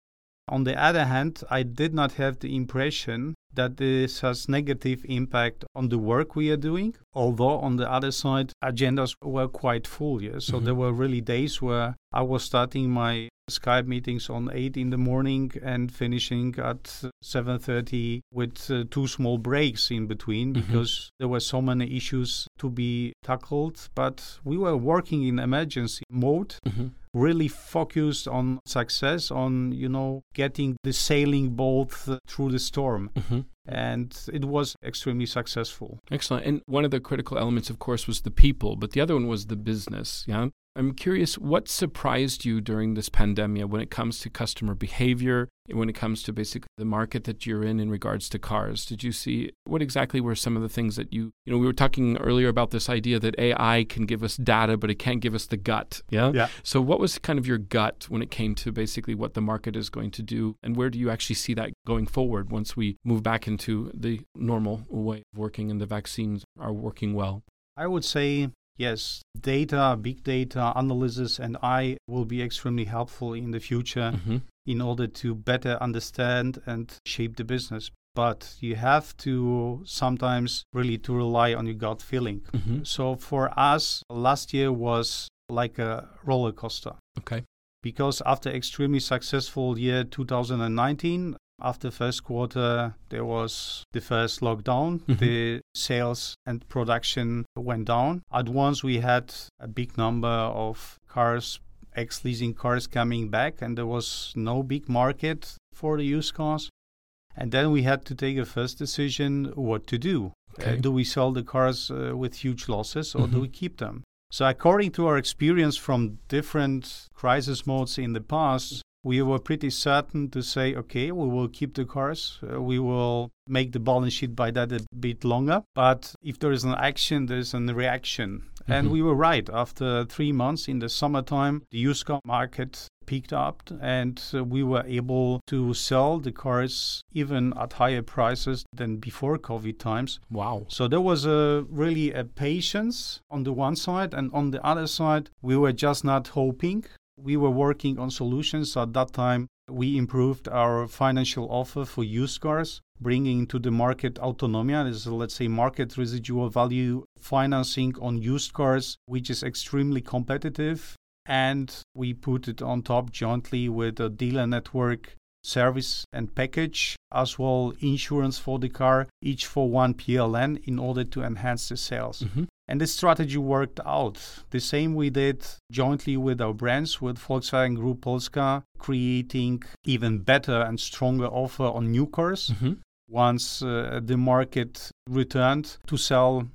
On 0.56 0.64
the 0.64 0.76
other 0.88 1.06
hand, 1.14 1.34
I 1.58 1.62
did 1.62 1.92
not 2.00 2.12
have 2.22 2.34
the 2.38 2.54
impression 2.60 3.34
that 3.58 3.76
this 3.76 4.20
has 4.20 4.48
negative 4.48 5.00
impact 5.20 5.64
on 5.78 5.88
the 5.88 5.98
work 5.98 6.28
we 6.36 6.50
are 6.54 6.62
doing. 6.70 6.94
Although 7.22 7.58
on 7.68 7.76
the 7.76 7.88
other 7.96 8.12
side, 8.22 8.52
agendas 8.70 9.12
were 9.22 9.48
quite 9.48 9.86
full. 9.86 10.16
Yeah? 10.22 10.38
So 10.38 10.54
Mhm. 10.58 10.64
there 10.64 10.78
were 10.82 10.92
really 11.02 11.20
days 11.20 11.60
where 11.66 11.88
I 12.20 12.22
was 12.22 12.42
starting 12.44 12.90
my 12.90 13.28
Skype 13.50 13.86
meetings 13.86 14.30
on 14.30 14.50
eight 14.52 14.76
in 14.76 14.90
the 14.90 14.96
morning 14.98 15.52
and 15.62 15.92
finishing 15.92 16.54
at 16.58 17.02
seven 17.22 17.58
thirty 17.58 18.22
with 18.32 18.70
uh, 18.70 18.84
two 18.90 19.06
small 19.06 19.36
breaks 19.38 19.90
in 19.90 20.06
between 20.06 20.54
Mhm. 20.54 20.66
because 20.66 21.10
there 21.18 21.28
were 21.28 21.40
so 21.40 21.60
many 21.60 21.86
issues 21.96 22.46
to 22.58 22.70
be 22.70 23.12
tackled. 23.22 23.88
But 23.94 24.38
we 24.44 24.56
were 24.56 24.76
working 24.76 25.22
in 25.28 25.38
emergency 25.38 26.04
mode 26.10 26.54
hmm 26.66 26.88
really 27.12 27.48
focused 27.48 28.28
on 28.28 28.60
success 28.66 29.32
on 29.32 29.72
you 29.72 29.88
know 29.88 30.22
getting 30.32 30.76
the 30.84 30.92
sailing 30.92 31.50
boat 31.56 31.90
through 32.28 32.50
the 32.52 32.58
storm 32.60 33.10
hmm 33.28 33.40
and 33.66 34.16
it 34.32 34.44
was 34.44 34.76
extremely 34.84 35.26
successful 35.26 35.98
Excellent. 36.10 36.46
And 36.46 36.62
one 36.66 36.84
of 36.84 36.90
the 36.92 37.00
critical 37.00 37.36
elements, 37.36 37.68
of 37.70 37.78
course, 37.80 38.06
was 38.06 38.20
the 38.22 38.30
people, 38.30 38.76
but 38.76 38.92
the 38.92 39.00
other 39.00 39.14
one 39.14 39.26
was 39.26 39.46
the 39.46 39.56
business. 39.56 40.24
Yeah. 40.26 40.48
I'm 40.76 40.94
curious, 40.94 41.36
what 41.36 41.68
surprised 41.68 42.44
you 42.44 42.60
during 42.60 42.94
this 42.94 43.08
pandemic 43.08 43.68
when 43.68 43.80
it 43.80 43.90
comes 43.90 44.20
to 44.20 44.30
customer 44.30 44.74
behavior, 44.74 45.48
when 45.66 45.88
it 45.88 45.94
comes 45.94 46.22
to 46.22 46.32
basically 46.32 46.68
the 46.78 46.84
market 46.84 47.24
that 47.24 47.44
you're 47.44 47.64
in 47.64 47.80
in 47.80 47.90
regards 47.90 48.28
to 48.30 48.38
cars? 48.38 48.86
Did 48.86 49.02
you 49.02 49.10
see 49.10 49.50
what 49.64 49.82
exactly 49.82 50.20
were 50.20 50.36
some 50.36 50.56
of 50.56 50.62
the 50.62 50.68
things 50.68 50.94
that 50.94 51.12
you, 51.12 51.32
you 51.44 51.52
know, 51.52 51.58
we 51.58 51.66
were 51.66 51.72
talking 51.72 52.16
earlier 52.18 52.48
about 52.48 52.70
this 52.70 52.88
idea 52.88 53.18
that 53.18 53.36
AI 53.38 53.84
can 53.88 54.06
give 54.06 54.22
us 54.22 54.36
data, 54.36 54.76
but 54.76 54.90
it 54.90 54.96
can't 55.00 55.20
give 55.20 55.34
us 55.34 55.46
the 55.46 55.56
gut. 55.56 56.02
Yeah. 56.08 56.30
Yeah. 56.32 56.48
So, 56.62 56.80
what 56.80 57.00
was 57.00 57.18
kind 57.18 57.38
of 57.38 57.46
your 57.46 57.58
gut 57.58 58.06
when 58.08 58.22
it 58.22 58.30
came 58.30 58.54
to 58.56 58.70
basically 58.70 59.16
what 59.16 59.34
the 59.34 59.40
market 59.40 59.74
is 59.74 59.90
going 59.90 60.12
to 60.12 60.22
do, 60.22 60.56
and 60.62 60.76
where 60.76 60.88
do 60.88 60.98
you 60.98 61.10
actually 61.10 61.36
see 61.36 61.54
that 61.54 61.70
going 61.84 62.06
forward 62.06 62.50
once 62.50 62.76
we 62.76 62.96
move 63.04 63.22
back 63.22 63.48
into 63.48 63.90
the 63.92 64.20
normal 64.36 64.82
way 64.88 65.24
of 65.32 65.38
working 65.38 65.70
and 65.70 65.80
the 65.80 65.86
vaccines 65.86 66.44
are 66.58 66.72
working 66.72 67.12
well? 67.12 67.42
i 67.76 67.86
would 67.86 68.04
say 68.04 68.50
yes 68.76 69.22
data 69.40 69.96
big 70.00 70.22
data 70.24 70.72
analysis 70.76 71.38
and 71.38 71.56
AI 71.62 71.96
will 72.08 72.24
be 72.24 72.42
extremely 72.42 72.84
helpful 72.84 73.34
in 73.34 73.50
the 73.50 73.60
future 73.60 74.12
Mm-hmm. 74.14 74.38
in 74.66 74.80
order 74.80 75.06
to 75.06 75.34
better 75.34 75.76
understand 75.80 76.60
and 76.66 76.92
shape 77.06 77.36
the 77.36 77.44
business 77.44 77.90
but 78.14 78.56
you 78.60 78.74
have 78.76 79.16
to 79.18 79.82
sometimes 79.84 80.64
really 80.72 80.98
to 80.98 81.14
rely 81.14 81.54
on 81.54 81.66
your 81.66 81.74
gut 81.74 82.02
feeling 82.02 82.40
Mm-hmm. 82.52 82.82
so 82.84 83.16
for 83.16 83.50
us 83.58 84.02
last 84.10 84.52
year 84.54 84.70
was 84.72 85.28
like 85.48 85.78
a 85.78 86.08
roller 86.24 86.52
coaster 86.52 86.94
Okay. 87.18 87.44
because 87.82 88.22
after 88.26 88.50
extremely 88.50 89.00
successful 89.00 89.78
year 89.78 90.04
2019 90.04 91.36
after 91.60 91.90
first 91.90 92.24
quarter 92.24 92.94
there 93.10 93.24
was 93.24 93.84
the 93.92 94.00
first 94.00 94.40
lockdown 94.40 95.00
Mhm. 95.06 95.18
the 95.18 95.60
sales 95.74 96.34
and 96.46 96.66
production 96.68 97.44
went 97.56 97.84
down 97.86 98.22
at 98.32 98.48
once 98.48 98.82
we 98.82 99.00
had 99.00 99.32
a 99.60 99.68
big 99.68 99.96
number 99.98 100.28
of 100.66 100.96
cars 101.08 101.60
ex 101.96 102.24
leasing 102.24 102.54
cars 102.54 102.86
coming 102.86 103.28
back 103.30 103.60
and 103.62 103.76
there 103.76 103.86
was 103.86 104.32
no 104.36 104.62
big 104.62 104.88
market 104.88 105.56
for 105.74 105.96
the 105.96 106.04
used 106.04 106.34
cars 106.34 106.68
and 107.36 107.52
then 107.52 107.70
we 107.70 107.82
had 107.82 108.04
to 108.04 108.14
take 108.14 108.36
a 108.38 108.44
first 108.44 108.78
decision 108.78 109.52
what 109.54 109.86
to 109.86 109.98
do 109.98 110.32
Okay. 110.58 110.72
uh, 110.74 110.80
do 110.80 110.90
we 110.92 111.04
sell 111.04 111.32
the 111.32 111.42
cars 111.44 111.90
uh, 111.90 112.16
with 112.16 112.34
huge 112.44 112.68
losses 112.68 113.14
or 113.14 113.26
do 113.28 113.36
Mhm. 113.38 113.42
we 113.42 113.48
keep 113.48 113.76
them 113.78 114.02
so, 114.32 114.46
according 114.48 114.92
to 114.92 115.08
our 115.08 115.18
experience 115.18 115.76
from 115.76 116.18
different 116.28 117.08
crisis 117.14 117.66
modes 117.66 117.98
in 117.98 118.12
the 118.12 118.20
past, 118.20 118.80
we 119.02 119.22
were 119.22 119.38
pretty 119.38 119.70
certain 119.70 120.28
to 120.30 120.42
say, 120.42 120.74
okay, 120.74 121.10
we 121.12 121.26
will 121.28 121.48
keep 121.48 121.74
the 121.74 121.84
cars. 121.84 122.38
Uh, 122.42 122.60
we 122.60 122.78
will 122.78 123.30
make 123.48 123.72
the 123.72 123.80
balance 123.80 124.12
sheet 124.12 124.36
by 124.36 124.50
that 124.50 124.70
a 124.72 124.80
bit 124.98 125.24
longer. 125.24 125.62
But 125.74 126.14
if 126.22 126.38
there 126.38 126.52
is 126.52 126.64
an 126.64 126.74
action, 126.74 127.26
there's 127.26 127.54
a 127.54 127.60
reaction. 127.60 128.42
And 128.68 128.88
Mhm. 128.88 128.90
we 128.92 129.02
were 129.02 129.14
right. 129.14 129.48
After 129.50 130.04
three 130.04 130.32
months 130.32 130.68
in 130.68 130.78
the 130.78 130.88
summertime, 130.88 131.62
the 131.70 131.78
used 131.78 132.04
car 132.06 132.20
market 132.24 132.86
picked 133.06 133.32
up 133.32 133.68
and 133.80 134.22
uh, 134.32 134.44
we 134.44 134.62
were 134.62 134.84
able 134.86 135.40
to 135.48 135.74
sell 135.74 136.20
the 136.20 136.30
cars 136.30 137.02
even 137.12 137.52
at 137.58 137.72
higher 137.72 138.02
prices 138.02 138.64
than 138.72 138.98
before 138.98 139.36
COVID 139.38 139.78
times. 139.78 140.20
Wow. 140.30 140.66
So 140.68 140.86
there 140.86 141.00
was 141.00 141.24
a 141.26 141.64
really 141.68 142.12
a 142.12 142.22
patience 142.24 143.20
on 143.30 143.42
the 143.42 143.52
one 143.52 143.74
side, 143.74 144.14
and 144.14 144.30
on 144.32 144.52
the 144.52 144.64
other 144.64 144.86
side, 144.86 145.30
we 145.42 145.56
were 145.56 145.72
just 145.72 146.04
not 146.04 146.28
hoping. 146.28 146.84
We 147.22 147.36
were 147.36 147.50
working 147.50 147.98
on 147.98 148.10
solutions. 148.10 148.76
At 148.76 148.92
that 148.94 149.12
time, 149.12 149.46
we 149.68 149.98
improved 149.98 150.48
our 150.48 150.88
financial 150.88 151.46
offer 151.50 151.84
for 151.84 152.02
used 152.02 152.40
cars, 152.40 152.80
bringing 153.00 153.46
to 153.48 153.58
the 153.58 153.70
market 153.70 154.14
autonomia. 154.14 154.84
This 154.84 154.96
is, 154.96 155.06
let's 155.06 155.34
say, 155.34 155.48
market 155.48 155.96
residual 155.96 156.48
value 156.48 157.04
financing 157.18 157.94
on 158.00 158.22
used 158.22 158.52
cars, 158.52 158.96
which 159.06 159.28
is 159.30 159.42
extremely 159.42 160.00
competitive. 160.00 160.96
And 161.26 161.72
we 161.94 162.14
put 162.14 162.48
it 162.48 162.62
on 162.62 162.82
top 162.82 163.10
jointly 163.10 163.68
with 163.68 164.00
a 164.00 164.08
dealer 164.08 164.46
network 164.46 165.14
service 165.42 166.04
and 166.12 166.34
package, 166.34 166.96
as 167.12 167.38
well 167.38 167.72
insurance 167.80 168.38
for 168.38 168.58
the 168.58 168.68
car, 168.68 169.06
each 169.22 169.46
for 169.46 169.70
one 169.70 169.94
PLN 169.94 170.62
in 170.66 170.78
order 170.78 171.04
to 171.04 171.22
enhance 171.22 171.68
the 171.68 171.76
sales. 171.76 172.20
Mm-hmm. 172.22 172.44
And 172.70 172.80
this 172.80 172.94
strategy 172.94 173.36
worked 173.36 173.80
out. 173.84 174.16
The 174.50 174.60
same 174.60 174.94
we 174.94 175.10
did 175.10 175.44
jointly 175.72 176.16
with 176.16 176.40
our 176.40 176.54
brands, 176.54 177.00
with 177.02 177.18
Volkswagen 177.18 177.74
Group 177.74 178.00
Polska, 178.02 178.62
creating 178.78 179.62
even 179.84 180.18
better 180.20 180.60
and 180.62 180.78
stronger 180.78 181.26
offer 181.26 181.64
on 181.64 181.90
new 181.90 182.06
cars 182.06 182.50
Mm-hmm. 182.54 182.74
once 183.08 183.60
uh, 183.62 184.00
the 184.10 184.16
market 184.16 184.90
returned 185.08 185.76
to 185.88 185.96
sell 185.96 186.46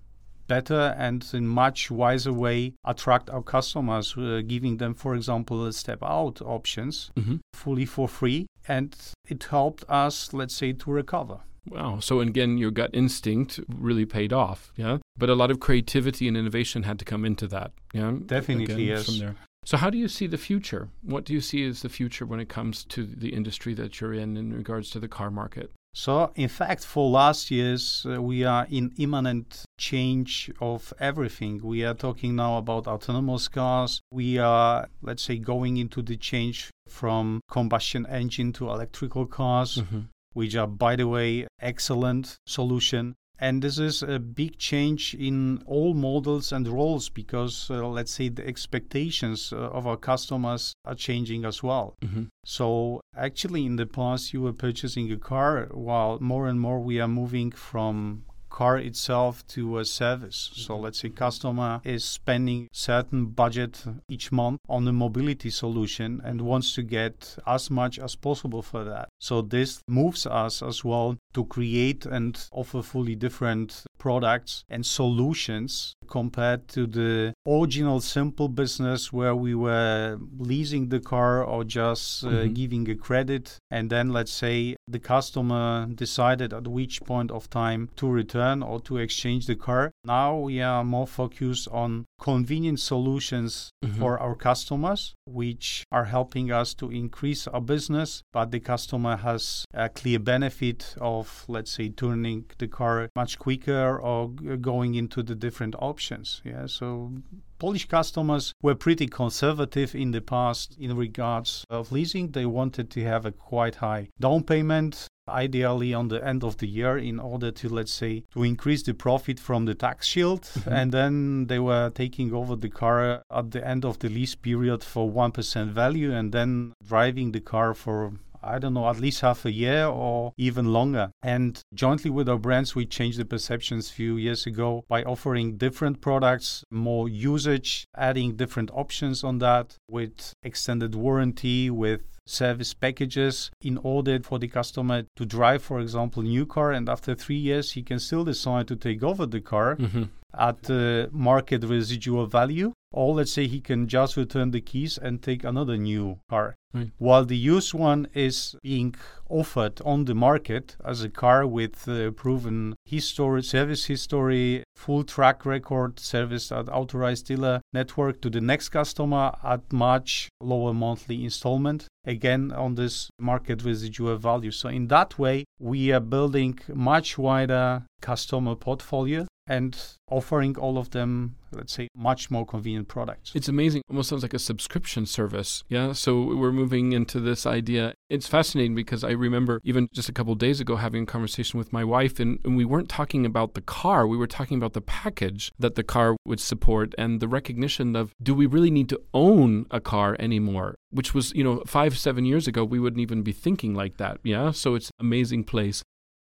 better 0.48 0.96
and 0.98 1.26
in 1.34 1.46
much 1.48 1.92
wiser 1.92 2.32
way 2.32 2.74
attract 2.86 3.30
our 3.30 3.42
customers 3.44 4.16
uh, 4.18 4.42
giving 4.48 4.78
them 4.78 4.94
for 4.94 5.16
example 5.16 5.72
step 5.72 6.02
out 6.04 6.42
options 6.42 7.12
Mm-hmm. 7.18 7.38
fully 7.54 7.86
for 7.86 8.08
free 8.08 8.46
and 8.68 8.96
it 9.28 9.44
helped 9.50 9.84
us 9.90 10.34
let's 10.34 10.56
say 10.56 10.72
to 10.74 10.92
recover 10.92 11.40
Wow. 11.68 11.98
So 12.00 12.20
again, 12.20 12.60
your 12.60 12.70
gut 12.70 12.92
instinct 12.94 13.60
really 13.68 14.06
paid 14.06 14.32
off. 14.32 14.72
Yeah. 14.76 14.98
But 15.18 15.30
a 15.30 15.36
lot 15.36 15.52
of 15.52 15.60
creativity 15.60 16.28
and 16.28 16.36
innovation 16.36 16.84
had 16.84 17.00
to 17.00 17.06
come 17.06 17.24
into 17.26 17.48
that. 17.48 17.72
Yeah. 17.94 18.14
Definitely, 18.26 18.66
Again, 18.66 18.80
yes. 18.80 19.06
From 19.06 19.20
there. 19.20 19.36
So 19.64 19.78
how 19.78 19.90
do 19.90 19.98
you 19.98 20.08
see 20.08 20.28
the 20.28 20.38
future? 20.38 20.90
What 21.02 21.26
do 21.26 21.34
you 21.34 21.42
see 21.42 21.66
as 21.66 21.82
the 21.82 21.90
future 21.90 22.26
when 22.26 22.40
it 22.40 22.50
comes 22.50 22.84
to 22.86 23.06
the 23.06 23.30
industry 23.30 23.74
that 23.76 24.00
you're 24.00 24.14
in 24.14 24.38
in 24.38 24.54
regards 24.54 24.90
to 24.92 25.00
the 25.00 25.08
car 25.08 25.32
market? 25.32 25.72
So, 25.98 26.32
in 26.36 26.50
fact, 26.50 26.84
for 26.86 27.10
last 27.10 27.50
years, 27.50 28.06
uh, 28.06 28.22
we 28.22 28.44
are 28.44 28.68
in 28.70 28.92
imminent 28.98 29.64
change 29.80 30.52
of 30.60 30.94
everything. 31.00 31.62
We 31.64 31.86
are 31.86 31.94
talking 31.94 32.36
now 32.36 32.58
about 32.58 32.86
autonomous 32.86 33.48
cars. 33.48 34.02
We 34.12 34.38
are, 34.38 34.90
let's 35.02 35.24
say, 35.24 35.38
going 35.38 35.78
into 35.78 36.02
the 36.02 36.18
change 36.18 36.70
from 36.90 37.40
combustion 37.50 38.06
engine 38.08 38.52
to 38.54 38.70
electrical 38.70 39.26
cars, 39.26 39.78
Mm-hmm. 39.78 40.02
which 40.34 40.54
are, 40.58 40.68
by 40.68 40.98
the 40.98 41.08
way, 41.08 41.48
excellent 41.62 42.36
solution. 42.46 43.16
And 43.40 43.62
this 43.62 43.78
is 43.78 44.02
a 44.02 44.20
big 44.20 44.58
change 44.58 45.14
in 45.14 45.62
all 45.66 45.94
models 45.94 46.52
and 46.52 46.68
roles 46.68 47.10
because, 47.10 47.70
uh, 47.70 47.86
let's 47.88 48.12
say, 48.12 48.30
the 48.30 48.48
expectations 48.48 49.52
uh, 49.52 49.58
of 49.58 49.86
our 49.86 49.98
customers 49.98 50.74
are 50.86 50.96
changing 50.96 51.44
as 51.44 51.62
well. 51.62 51.96
Mm-hmm. 52.02 52.24
So, 52.46 53.02
actually, 53.16 53.66
in 53.66 53.76
the 53.76 53.86
past, 53.86 54.34
you 54.34 54.42
were 54.42 54.54
purchasing 54.54 55.12
a 55.12 55.18
car, 55.18 55.68
while 55.72 56.18
more 56.20 56.48
and 56.48 56.60
more 56.60 56.80
we 56.80 57.00
are 57.00 57.08
moving 57.08 57.52
from 57.52 58.24
car 58.56 58.78
itself 58.78 59.46
to 59.48 59.80
a 59.80 59.84
service. 59.84 60.50
So 60.54 60.74
mm-hmm. 60.74 60.84
let's 60.84 61.00
say 61.02 61.10
customer 61.10 61.82
is 61.84 62.06
spending 62.06 62.70
certain 62.72 63.26
budget 63.26 63.84
each 64.08 64.32
month 64.32 64.62
on 64.70 64.88
a 64.88 64.94
mobility 64.94 65.50
solution 65.50 66.22
and 66.24 66.40
wants 66.40 66.74
to 66.76 66.82
get 66.82 67.38
as 67.46 67.70
much 67.70 68.00
as 68.00 68.16
possible 68.16 68.62
for 68.62 68.86
that. 68.86 69.10
So 69.20 69.42
this 69.42 69.82
moves 69.90 70.26
us 70.26 70.64
as 70.64 70.86
well 70.86 71.18
to 71.34 71.44
create 71.44 72.06
and 72.06 72.34
offer 72.54 72.82
fully 72.82 73.16
different 73.16 73.84
products 73.98 74.64
and 74.70 74.86
solutions 74.86 75.96
compared 76.08 76.68
to 76.68 76.86
the 76.86 77.34
original 77.48 78.00
simple 78.00 78.48
business 78.48 79.12
where 79.12 79.36
we 79.36 79.56
were 79.56 80.18
leasing 80.38 80.90
the 80.90 81.00
car 81.00 81.44
or 81.44 81.64
just 81.64 82.24
uh, 82.24 82.28
mm-hmm. 82.28 82.54
giving 82.54 82.90
a 82.90 82.96
credit 82.96 83.58
and 83.72 83.90
then 83.90 84.10
let's 84.10 84.32
say 84.32 84.76
the 84.88 85.00
customer 85.00 85.88
decided 85.94 86.54
at 86.54 86.68
which 86.68 87.02
point 87.04 87.32
of 87.32 87.50
time 87.50 87.90
to 87.96 88.08
return 88.08 88.62
or 88.62 88.80
to 88.80 88.98
exchange 88.98 89.48
the 89.48 89.56
car 89.56 89.92
now 90.04 90.38
we 90.38 90.62
are 90.62 90.84
more 90.84 91.08
focused 91.08 91.68
on 91.72 92.06
convenient 92.22 92.80
solutions 92.80 93.72
mm-hmm. 93.84 94.00
for 94.00 94.20
our 94.20 94.36
customers 94.36 95.16
which 95.26 95.84
are 95.92 96.06
helping 96.06 96.52
us 96.52 96.74
to 96.74 96.92
increase 96.92 97.48
our 97.48 97.62
business 97.62 98.22
but 98.32 98.52
the 98.52 98.60
customer 98.60 99.18
has 99.18 99.66
a 99.74 99.90
clear 99.90 100.20
benefit 100.20 100.96
of 101.02 101.46
let's 101.48 101.72
say 101.72 101.90
turning 101.90 102.46
the 102.60 102.68
car 102.68 103.10
much 103.16 103.40
quicker 103.40 103.85
or 103.86 104.30
going 104.30 104.96
into 104.96 105.24
the 105.24 105.36
different 105.36 105.76
options 105.80 106.42
yeah 106.44 106.66
so 106.66 107.12
Polish 107.58 107.88
customers 107.88 108.54
were 108.62 108.76
pretty 108.76 109.08
conservative 109.08 109.96
in 109.96 110.12
the 110.12 110.20
past 110.20 110.76
in 110.78 110.96
regards 110.98 111.64
of 111.70 111.90
leasing. 111.90 112.32
They 112.32 112.46
wanted 112.46 112.90
to 112.92 113.04
have 113.04 113.26
a 113.26 113.32
quite 113.32 113.76
high 113.76 114.10
down 114.20 114.44
payment, 114.44 115.08
ideally 115.28 115.94
on 115.94 116.10
the 116.10 116.24
end 116.26 116.44
of 116.44 116.58
the 116.58 116.68
year 116.68 116.98
in 116.98 117.20
order 117.20 117.52
to 117.52 117.70
let's 117.70 117.92
say 117.92 118.24
to 118.34 118.44
increase 118.44 118.84
the 118.84 118.94
profit 118.94 119.40
from 119.40 119.66
the 119.66 119.74
tax 119.74 120.06
shield 120.08 120.42
mm-hmm. 120.42 120.72
and 120.72 120.92
then 120.92 121.48
they 121.48 121.60
were 121.60 121.90
taking 121.90 122.34
over 122.34 122.56
the 122.56 122.70
car 122.70 123.24
at 123.32 123.52
the 123.52 123.68
end 123.68 123.84
of 123.84 123.98
the 124.00 124.10
lease 124.10 124.36
period 124.36 124.84
for 124.84 125.10
1% 125.10 125.70
value 125.70 126.14
and 126.14 126.32
then 126.32 126.74
driving 126.88 127.32
the 127.32 127.40
car 127.40 127.74
for 127.74 128.14
I 128.46 128.60
don't 128.60 128.74
know, 128.74 128.88
at 128.88 129.00
least 129.00 129.22
half 129.22 129.46
a 129.46 129.52
year 129.52 129.86
or 129.86 130.34
even 130.38 130.72
longer. 130.72 131.12
And 131.24 131.62
jointly 131.74 132.12
with 132.12 132.30
our 132.30 132.38
brands, 132.38 132.76
we 132.76 132.86
changed 132.86 133.20
the 133.20 133.26
perceptions 133.26 133.90
a 133.90 133.94
few 133.94 134.18
years 134.18 134.46
ago 134.46 134.86
by 134.88 135.04
offering 135.04 135.58
different 135.58 136.02
products, 136.02 136.64
more 136.70 137.10
usage, 137.10 137.88
adding 137.96 138.36
different 138.36 138.70
options 138.74 139.24
on 139.24 139.40
that 139.40 139.78
with 139.90 140.34
extended 140.44 140.96
warranty, 140.96 141.70
with 141.70 142.02
service 142.28 142.74
packages 142.74 143.52
in 143.62 143.78
order 143.84 144.20
for 144.22 144.40
the 144.40 144.48
customer 144.48 145.04
to 145.16 145.26
drive, 145.26 145.62
for 145.62 145.80
example, 145.80 146.24
new 146.24 146.46
car, 146.46 146.72
and 146.72 146.90
after 146.90 147.14
three 147.16 147.36
years, 147.36 147.74
he 147.74 147.84
can 147.84 148.00
still 148.00 148.24
decide 148.24 148.68
to 148.68 148.76
take 148.76 149.04
over 149.04 149.26
the 149.26 149.42
car 149.42 149.76
mm-hmm. 149.76 150.04
At 150.38 150.64
the 150.64 151.10
market 151.12 151.64
residual 151.64 152.26
value 152.26 152.74
or 152.96 153.14
let's 153.14 153.34
say 153.34 153.46
he 153.46 153.60
can 153.60 153.88
just 153.88 154.16
return 154.16 154.52
the 154.52 154.62
keys 154.62 154.98
and 154.98 155.22
take 155.22 155.44
another 155.44 155.76
new 155.76 156.18
car. 156.30 156.56
Right. 156.74 156.92
While 156.98 157.26
the 157.26 157.38
used 157.38 157.74
one 157.74 158.08
is 158.14 158.56
being 158.64 158.96
offered 159.30 159.82
on 159.84 160.06
the 160.06 160.16
market 160.16 160.78
as 160.84 161.04
a 161.04 161.10
car 161.10 161.46
with 161.46 161.88
uh, 161.90 162.12
proven 162.12 162.74
history, 162.86 163.44
service 163.44 163.86
history, 163.86 164.64
full 164.76 165.04
track 165.04 165.46
record, 165.46 166.00
service 166.00 166.54
at 166.54 166.70
authorized 166.70 167.28
dealer 167.28 167.62
network 167.74 168.22
to 168.22 168.30
the 168.30 168.42
next 168.42 168.70
customer 168.70 169.34
at 169.44 169.74
much 169.74 170.30
lower 170.42 170.74
monthly 170.74 171.24
installment. 171.26 171.88
Again, 172.06 172.52
on 172.54 172.76
this 172.76 173.10
market 173.20 173.64
residual 173.64 174.16
value. 174.18 174.52
So, 174.52 174.70
in 174.70 174.88
that 174.88 175.20
way, 175.20 175.44
we 175.60 175.92
are 175.92 176.00
building 176.00 176.60
much 176.74 177.18
wider 177.18 177.84
customer 178.02 178.56
portfolio 178.56 179.26
and 179.48 179.78
offering 180.10 180.58
all 180.58 180.78
of 180.78 180.92
them 180.92 181.36
let's 181.56 181.74
say 181.74 181.88
much 181.96 182.30
more 182.30 182.46
convenient 182.46 182.88
products. 182.88 183.32
It's 183.34 183.48
amazing. 183.48 183.82
Almost 183.90 184.10
sounds 184.10 184.24
like 184.24 184.34
a 184.34 184.40
subscription 184.40 185.06
service. 185.06 185.64
Yeah 185.70 185.94
so 185.94 186.36
we're 186.36 186.52
moving 186.52 186.92
into 186.92 187.20
this 187.20 187.46
idea. 187.46 187.94
It's 188.10 188.28
fascinating 188.28 188.76
because 188.76 189.04
i 189.04 189.12
remember 189.12 189.62
even 189.64 189.88
just 189.94 190.10
a 190.10 190.14
couple 190.14 190.36
days 190.36 190.60
ago 190.60 190.76
having 190.76 191.04
a 191.04 191.06
conversation 191.06 191.58
with 191.58 191.72
my 191.74 191.84
wife 191.84 192.20
and, 192.20 192.40
and 192.44 192.58
we 192.58 192.66
weren't 192.66 192.90
talking 192.90 193.26
about 193.26 193.54
the 193.54 193.62
car. 193.62 194.08
We 194.08 194.18
were 194.18 194.28
talking 194.28 194.58
about 194.58 194.74
the 194.74 194.82
package 194.82 195.52
that 195.58 195.76
the 195.76 195.84
car 195.84 196.16
would 196.26 196.40
support 196.40 196.94
and 196.98 197.20
the 197.20 197.28
recognition 197.28 197.96
of 197.96 198.14
do 198.22 198.34
we 198.34 198.46
really 198.46 198.72
need 198.72 198.90
to 198.90 199.02
own 199.14 199.66
a 199.72 199.80
car 199.80 200.16
anymore? 200.20 200.76
Which 200.90 201.14
was 201.14 201.34
you 201.34 201.44
know 201.44 201.64
five 201.66 201.98
seven 201.98 202.26
years 202.26 202.48
ago 202.48 202.64
we 202.64 202.80
wouldn't 202.80 203.02
even 203.02 203.22
be 203.22 203.32
thinking 203.32 203.74
like 203.74 203.98
that. 203.98 204.20
Yeah 204.24 204.52
so 204.52 204.76
it's 204.76 204.92
amazing 205.00 205.44
place 205.46 205.84